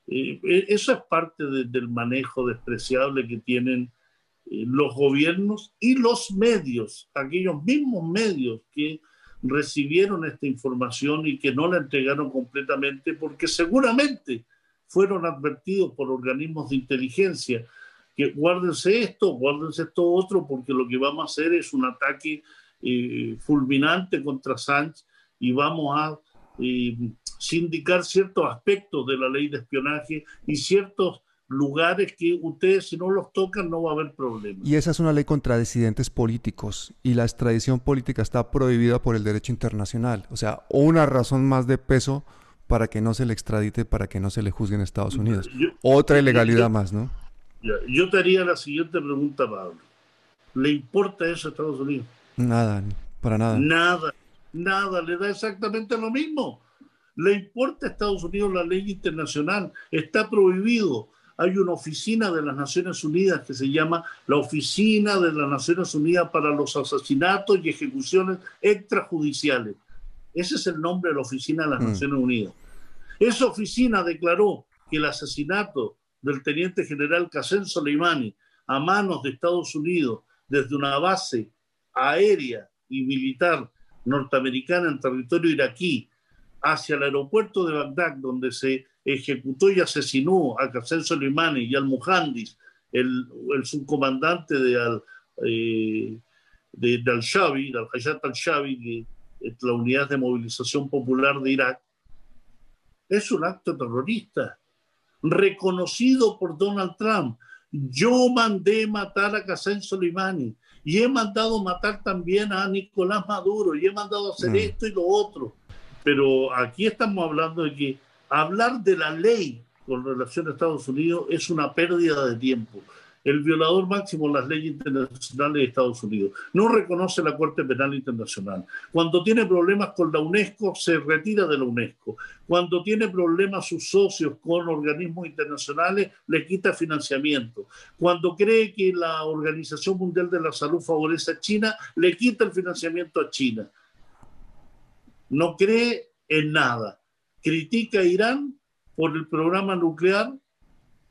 Eh, 0.07 0.41
eh, 0.43 0.65
eso 0.69 0.93
es 0.93 0.99
parte 1.09 1.45
del 1.45 1.89
manejo 1.89 2.47
despreciable 2.47 3.27
que 3.27 3.39
tienen 3.39 3.91
los 4.47 4.95
gobiernos 4.95 5.75
y 5.81 5.95
los 5.95 6.31
medios, 6.33 7.09
aquellos 7.15 7.65
mismos 7.65 8.07
medios 8.07 8.61
que 8.71 9.01
recibieron 9.43 10.27
esta 10.27 10.47
información 10.47 11.27
y 11.27 11.39
que 11.39 11.55
no 11.55 11.67
la 11.67 11.79
entregaron 11.79 12.31
completamente 12.31 13.15
porque 13.15 13.49
seguramente 13.49 14.45
fueron 14.87 15.25
advertidos 15.25 15.93
por 15.93 16.11
organismos 16.11 16.69
de 16.69 16.77
inteligencia 16.77 17.67
que 18.17 18.31
guárdense 18.31 19.03
esto, 19.03 19.33
guárdense 19.33 19.83
esto 19.83 20.11
otro, 20.11 20.47
porque 20.47 20.73
lo 20.73 20.87
que 20.87 20.97
vamos 20.97 21.23
a 21.23 21.25
hacer 21.25 21.53
es 21.55 21.73
un 21.73 21.85
ataque 21.85 22.43
eh, 22.81 23.37
fulminante 23.41 24.23
contra 24.23 24.57
Sánchez 24.57 25.07
y 25.41 25.53
vamos 25.53 25.97
a 25.99 26.19
eh, 26.61 26.97
sindicar 27.45 28.05
ciertos 28.05 28.45
aspectos 28.51 29.07
de 29.07 29.19
la 29.19 29.29
ley 29.29 29.49
de 29.49 29.59
espionaje 29.59 30.25
y 30.47 30.57
ciertos 30.57 31.21
lugares 31.47 32.15
que 32.17 32.39
ustedes 32.41 32.89
si 32.89 32.97
no 32.97 33.11
los 33.11 33.33
tocan 33.33 33.69
no 33.69 33.83
va 33.83 33.91
a 33.91 33.95
haber 33.95 34.15
problema. 34.15 34.61
Y 34.65 34.77
esa 34.77 34.93
es 34.93 34.99
una 34.99 35.13
ley 35.13 35.25
contra 35.25 35.59
disidentes 35.59 36.09
políticos 36.09 36.95
y 37.03 37.15
la 37.15 37.25
extradición 37.25 37.81
política 37.81 38.23
está 38.23 38.51
prohibida 38.51 39.01
por 39.03 39.15
el 39.15 39.25
derecho 39.25 39.53
internacional. 39.53 40.27
O 40.31 40.37
sea, 40.37 40.63
una 40.71 41.05
razón 41.05 41.47
más 41.47 41.67
de 41.67 41.77
peso 41.77 42.25
para 42.67 42.89
que 42.89 43.03
no 43.03 43.13
se 43.13 43.27
le 43.27 43.35
extradite, 43.35 43.85
para 43.85 44.09
que 44.09 44.21
no 44.21 44.31
se 44.31 44.43
le 44.43 44.51
juzgue 44.51 44.77
en 44.77 44.81
Estados 44.81 45.17
Unidos. 45.17 45.51
Otra 45.83 46.19
ilegalidad 46.19 46.71
más, 46.71 46.95
¿no? 46.95 47.11
Yo 47.89 48.09
te 48.09 48.19
haría 48.19 48.43
la 48.45 48.57
siguiente 48.57 48.99
pregunta, 48.99 49.45
Pablo. 49.45 49.77
¿Le 50.55 50.71
importa 50.71 51.27
eso 51.27 51.49
a 51.49 51.51
Estados 51.51 51.79
Unidos? 51.79 52.07
Nada, 52.37 52.83
para 53.21 53.37
nada. 53.37 53.59
Nada, 53.59 54.15
nada, 54.53 55.03
le 55.03 55.19
da 55.19 55.29
exactamente 55.29 55.99
lo 55.99 56.11
mismo. 56.11 56.64
Le 57.17 57.33
importa 57.35 57.87
a 57.87 57.91
Estados 57.91 58.25
Unidos 58.25 58.53
la 58.53 58.65
ley 58.65 58.91
internacional, 58.91 59.73
está 59.91 60.29
prohibido. 60.29 61.09
Hay 61.37 61.57
una 61.57 61.73
oficina 61.73 62.31
de 62.31 62.43
las 62.43 62.57
Naciones 62.57 63.03
Unidas 63.05 63.45
que 63.47 63.55
se 63.55 63.71
llama 63.71 64.05
la 64.27 64.37
Oficina 64.37 65.19
de 65.19 65.33
las 65.33 65.49
Naciones 65.49 65.95
Unidas 65.95 66.31
para 66.31 66.51
los 66.51 66.77
Asesinatos 66.77 67.59
y 67.63 67.69
Ejecuciones 67.69 68.39
Extrajudiciales. 68.61 69.75
Ese 70.33 70.57
es 70.57 70.67
el 70.67 70.81
nombre 70.81 71.11
de 71.11 71.17
la 71.17 71.23
Oficina 71.23 71.65
de 71.65 71.71
las 71.71 71.81
mm. 71.81 71.87
Naciones 71.87 72.19
Unidas. 72.19 72.55
Esa 73.19 73.47
oficina 73.47 74.03
declaró 74.03 74.67
que 74.91 74.97
el 74.97 75.05
asesinato 75.05 75.97
del 76.21 76.43
teniente 76.43 76.85
general 76.85 77.31
Qasem 77.31 77.65
Soleimani 77.65 78.35
a 78.67 78.81
manos 78.81 79.23
de 79.23 79.31
Estados 79.31 79.75
Unidos 79.75 80.21
desde 80.49 80.75
una 80.75 80.99
base 80.99 81.51
aérea 81.93 82.69
y 82.89 83.03
militar 83.03 83.71
norteamericana 84.05 84.89
en 84.89 85.01
territorio 85.01 85.51
iraquí 85.51 86.09
hacia 86.65 86.97
el 86.97 87.03
aeropuerto 87.03 87.65
de 87.65 87.75
Bagdad, 87.75 88.17
donde 88.17 88.51
se 88.51 88.87
ejecutó 89.05 89.71
y 89.71 89.81
asesinó 89.81 90.59
a 90.59 90.71
Qasem 90.71 91.03
Soleimani 91.03 91.65
y 91.65 91.75
al 91.77 91.85
Muhandis, 91.85 92.57
el, 92.91 93.27
subcomandante 93.65 94.59
de 94.59 94.81
al, 94.81 95.03
eh, 95.47 96.19
de, 96.73 97.03
al-Shabi, 97.07 97.71
de 97.71 97.79
al-Hayat 97.79 98.25
al-Shabi, 98.25 98.81
que 98.81 99.07
es 99.47 99.63
la 99.63 99.75
unidad 99.75 100.09
de 100.09 100.17
movilización 100.17 100.89
popular 100.89 101.41
de 101.41 101.53
Irak, 101.53 101.81
es 103.09 103.31
un 103.31 103.45
acto 103.45 103.77
terrorista, 103.77 104.59
reconocido 105.23 106.39
por 106.39 106.57
Donald 106.57 106.97
Trump. 106.99 107.39
Yo 107.71 108.29
mandé 108.31 108.87
matar 108.87 109.37
a 109.37 109.45
Qasem 109.45 109.83
Soleimani, 109.83 110.57
y 110.85 110.99
he 110.99 111.09
mandado 111.09 111.63
matar 111.63 112.03
también 112.03 112.53
a 112.53 112.69
Nicolás 112.69 113.25
Maduro 113.27 113.75
y 113.75 113.87
he 113.87 113.91
mandado 113.91 114.33
hacer 114.33 114.51
mm. 114.51 114.57
esto 114.57 114.87
y 114.87 114.93
lo 114.93 115.07
otro. 115.07 115.57
Pero 116.05 116.55
aquí 116.55 116.87
estamos 116.87 117.25
hablando 117.25 117.65
de 117.65 117.75
que 117.75 117.99
hablar 118.29 118.85
de 118.85 118.97
la 118.97 119.11
ley 119.11 119.61
con 119.85 120.05
relación 120.05 120.47
a 120.47 120.53
Estados 120.53 120.87
Unidos 120.87 121.27
es 121.31 121.51
una 121.51 121.75
pérdida 121.75 122.27
de 122.29 122.37
tiempo 122.37 122.81
el 123.25 123.41
violador 123.41 123.87
máximo 123.87 124.29
de 124.29 124.35
las 124.35 124.49
leyes 124.49 124.73
internacionales 124.75 125.55
de 125.55 125.65
Estados 125.65 126.03
Unidos. 126.03 126.33
No 126.53 126.69
reconoce 126.69 127.23
la 127.23 127.37
Corte 127.37 127.65
Penal 127.65 127.95
Internacional. 127.95 128.65
Cuando 128.93 129.23
tiene 129.25 129.47
problemas 129.47 129.93
con 129.97 130.13
la 130.13 130.21
UNESCO, 130.21 130.75
se 130.75 130.99
retira 130.99 131.47
de 131.47 131.57
la 131.57 131.65
UNESCO. 131.65 132.19
Cuando 132.47 132.83
tiene 132.83 133.09
problemas 133.09 133.67
sus 133.67 133.89
socios 133.89 134.35
con 134.43 134.69
organismos 134.69 135.27
internacionales, 135.27 136.11
le 136.27 136.47
quita 136.47 136.75
financiamiento. 136.75 137.67
Cuando 137.99 138.37
cree 138.37 138.75
que 138.75 138.93
la 138.93 139.25
Organización 139.25 139.97
Mundial 139.97 140.29
de 140.29 140.41
la 140.41 140.53
Salud 140.53 140.83
favorece 140.83 141.33
a 141.33 141.41
China, 141.41 141.75
le 141.97 142.15
quita 142.15 142.45
el 142.45 142.53
financiamiento 142.53 143.21
a 143.21 143.31
China. 143.31 143.67
No 145.29 145.57
cree 145.57 146.11
en 146.29 146.53
nada. 146.53 147.01
Critica 147.43 148.01
a 148.01 148.05
Irán 148.05 148.59
por 148.97 149.17
el 149.17 149.29
programa 149.29 149.77
nuclear 149.77 150.33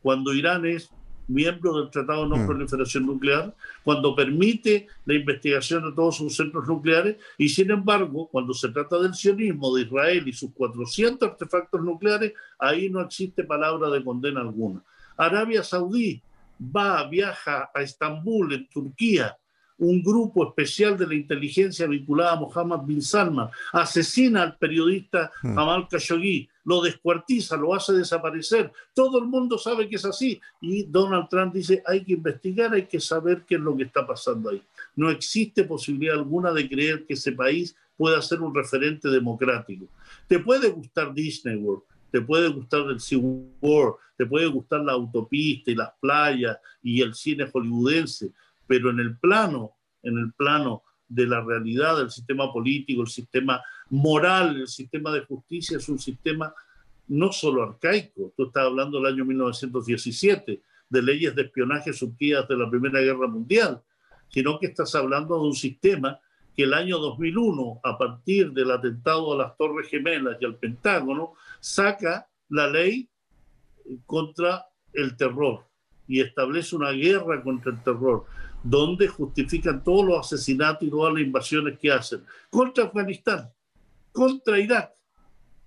cuando 0.01 0.33
Irán 0.33 0.65
es 0.65 0.91
miembro 1.27 1.79
del 1.79 1.89
Tratado 1.89 2.23
de 2.23 2.29
No 2.29 2.37
mm. 2.37 2.47
Proliferación 2.47 3.05
Nuclear, 3.05 3.55
cuando 3.83 4.15
permite 4.15 4.87
la 5.05 5.13
investigación 5.13 5.83
de 5.83 5.95
todos 5.95 6.17
sus 6.17 6.35
centros 6.35 6.67
nucleares, 6.67 7.17
y 7.37 7.49
sin 7.49 7.71
embargo, 7.71 8.27
cuando 8.29 8.53
se 8.53 8.69
trata 8.69 8.99
del 8.99 9.13
sionismo 9.13 9.75
de 9.75 9.83
Israel 9.83 10.27
y 10.27 10.33
sus 10.33 10.51
400 10.53 11.29
artefactos 11.29 11.81
nucleares, 11.81 12.33
ahí 12.59 12.89
no 12.89 13.01
existe 13.01 13.43
palabra 13.43 13.89
de 13.89 14.03
condena 14.03 14.41
alguna. 14.41 14.83
Arabia 15.17 15.63
Saudí 15.63 16.21
va, 16.59 17.07
viaja 17.07 17.69
a 17.73 17.81
Estambul, 17.81 18.53
en 18.53 18.67
Turquía, 18.69 19.37
un 19.77 20.01
grupo 20.01 20.47
especial 20.47 20.97
de 20.97 21.07
la 21.07 21.15
inteligencia 21.15 21.87
vinculada 21.87 22.33
a 22.33 22.39
Mohammed 22.39 22.85
bin 22.85 23.01
Salman, 23.01 23.49
asesina 23.71 24.43
al 24.43 24.57
periodista 24.57 25.31
hmm. 25.41 25.57
Amal 25.57 25.87
Khashoggi, 25.89 26.49
lo 26.65 26.81
descuartiza, 26.81 27.57
lo 27.57 27.73
hace 27.73 27.93
desaparecer. 27.93 28.71
Todo 28.93 29.19
el 29.19 29.25
mundo 29.25 29.57
sabe 29.57 29.89
que 29.89 29.97
es 29.97 30.05
así. 30.05 30.39
Y 30.61 30.83
Donald 30.83 31.27
Trump 31.29 31.53
dice, 31.53 31.83
hay 31.85 32.03
que 32.03 32.13
investigar, 32.13 32.73
hay 32.73 32.85
que 32.85 32.99
saber 32.99 33.43
qué 33.45 33.55
es 33.55 33.61
lo 33.61 33.75
que 33.75 33.83
está 33.83 34.05
pasando 34.07 34.49
ahí. 34.49 34.61
No 34.95 35.09
existe 35.09 35.63
posibilidad 35.63 36.15
alguna 36.15 36.51
de 36.51 36.69
creer 36.69 37.05
que 37.05 37.15
ese 37.15 37.33
país 37.33 37.75
pueda 37.97 38.21
ser 38.21 38.41
un 38.41 38.53
referente 38.53 39.09
democrático. 39.09 39.87
Te 40.27 40.39
puede 40.39 40.69
gustar 40.69 41.13
Disney 41.13 41.55
World, 41.55 41.83
te 42.11 42.21
puede 42.21 42.47
gustar 42.49 42.81
el 42.89 42.99
SeaWorld, 42.99 43.95
te 44.15 44.25
puede 44.25 44.47
gustar 44.47 44.81
la 44.81 44.93
autopista 44.93 45.71
y 45.71 45.75
las 45.75 45.91
playas 45.99 46.57
y 46.81 47.01
el 47.01 47.13
cine 47.13 47.49
hollywoodense, 47.51 48.31
pero 48.67 48.89
en 48.89 48.99
el 48.99 49.17
plano, 49.17 49.73
en 50.01 50.17
el 50.17 50.33
plano 50.33 50.83
de 51.07 51.27
la 51.27 51.41
realidad 51.41 51.97
del 51.97 52.09
sistema 52.09 52.51
político, 52.51 53.01
el 53.01 53.07
sistema 53.07 53.61
moral, 53.89 54.61
el 54.61 54.67
sistema 54.67 55.11
de 55.11 55.25
justicia 55.25 55.77
es 55.77 55.89
un 55.89 55.99
sistema 55.99 56.53
no 57.07 57.31
solo 57.31 57.63
arcaico, 57.63 58.33
tú 58.35 58.45
estás 58.47 58.65
hablando 58.65 58.97
del 58.99 59.13
año 59.13 59.25
1917, 59.25 60.61
de 60.89 61.01
leyes 61.01 61.35
de 61.35 61.43
espionaje 61.43 61.93
surgidas 61.93 62.47
de 62.47 62.57
la 62.57 62.69
Primera 62.69 63.01
Guerra 63.01 63.27
Mundial, 63.27 63.81
sino 64.29 64.59
que 64.59 64.67
estás 64.67 64.95
hablando 64.95 65.35
de 65.35 65.47
un 65.47 65.53
sistema 65.53 66.19
que 66.55 66.63
el 66.63 66.73
año 66.73 66.99
2001, 66.99 67.81
a 67.83 67.97
partir 67.97 68.51
del 68.51 68.71
atentado 68.71 69.33
a 69.33 69.37
las 69.37 69.57
Torres 69.57 69.89
Gemelas 69.89 70.37
y 70.39 70.45
al 70.45 70.55
Pentágono, 70.55 71.33
saca 71.59 72.27
la 72.49 72.67
ley 72.67 73.09
contra 74.05 74.65
el 74.93 75.17
terror 75.17 75.65
y 76.07 76.21
establece 76.21 76.75
una 76.75 76.91
guerra 76.91 77.41
contra 77.43 77.71
el 77.71 77.83
terror 77.83 78.25
donde 78.63 79.07
justifican 79.07 79.83
todos 79.83 80.05
los 80.05 80.25
asesinatos 80.25 80.87
y 80.87 80.89
todas 80.89 81.13
las 81.13 81.21
invasiones 81.21 81.77
que 81.77 81.91
hacen 81.91 82.23
contra 82.49 82.85
Afganistán, 82.85 83.51
contra 84.11 84.59
Irak, 84.59 84.93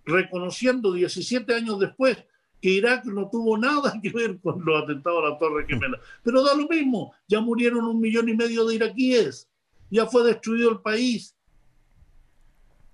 reconociendo 0.05 0.93
17 0.93 1.55
años 1.55 1.79
después 1.79 2.17
que 2.61 2.71
Irak 2.71 3.05
no 3.05 3.29
tuvo 3.31 3.59
nada 3.59 3.99
que 4.03 4.11
ver 4.11 4.41
con 4.41 4.65
los 4.65 4.83
atentados 4.83 5.23
a 5.23 5.31
la 5.31 5.39
Torre 5.39 5.67
Gemela. 5.67 6.01
Pero 6.23 6.43
da 6.43 6.55
lo 6.55 6.67
mismo, 6.67 7.15
ya 7.29 7.41
murieron 7.41 7.85
un 7.85 8.01
millón 8.01 8.29
y 8.29 8.35
medio 8.35 8.65
de 8.65 8.77
iraquíes, 8.77 9.49
ya 9.91 10.07
fue 10.07 10.25
destruido 10.25 10.71
el 10.71 10.81
país. 10.81 11.37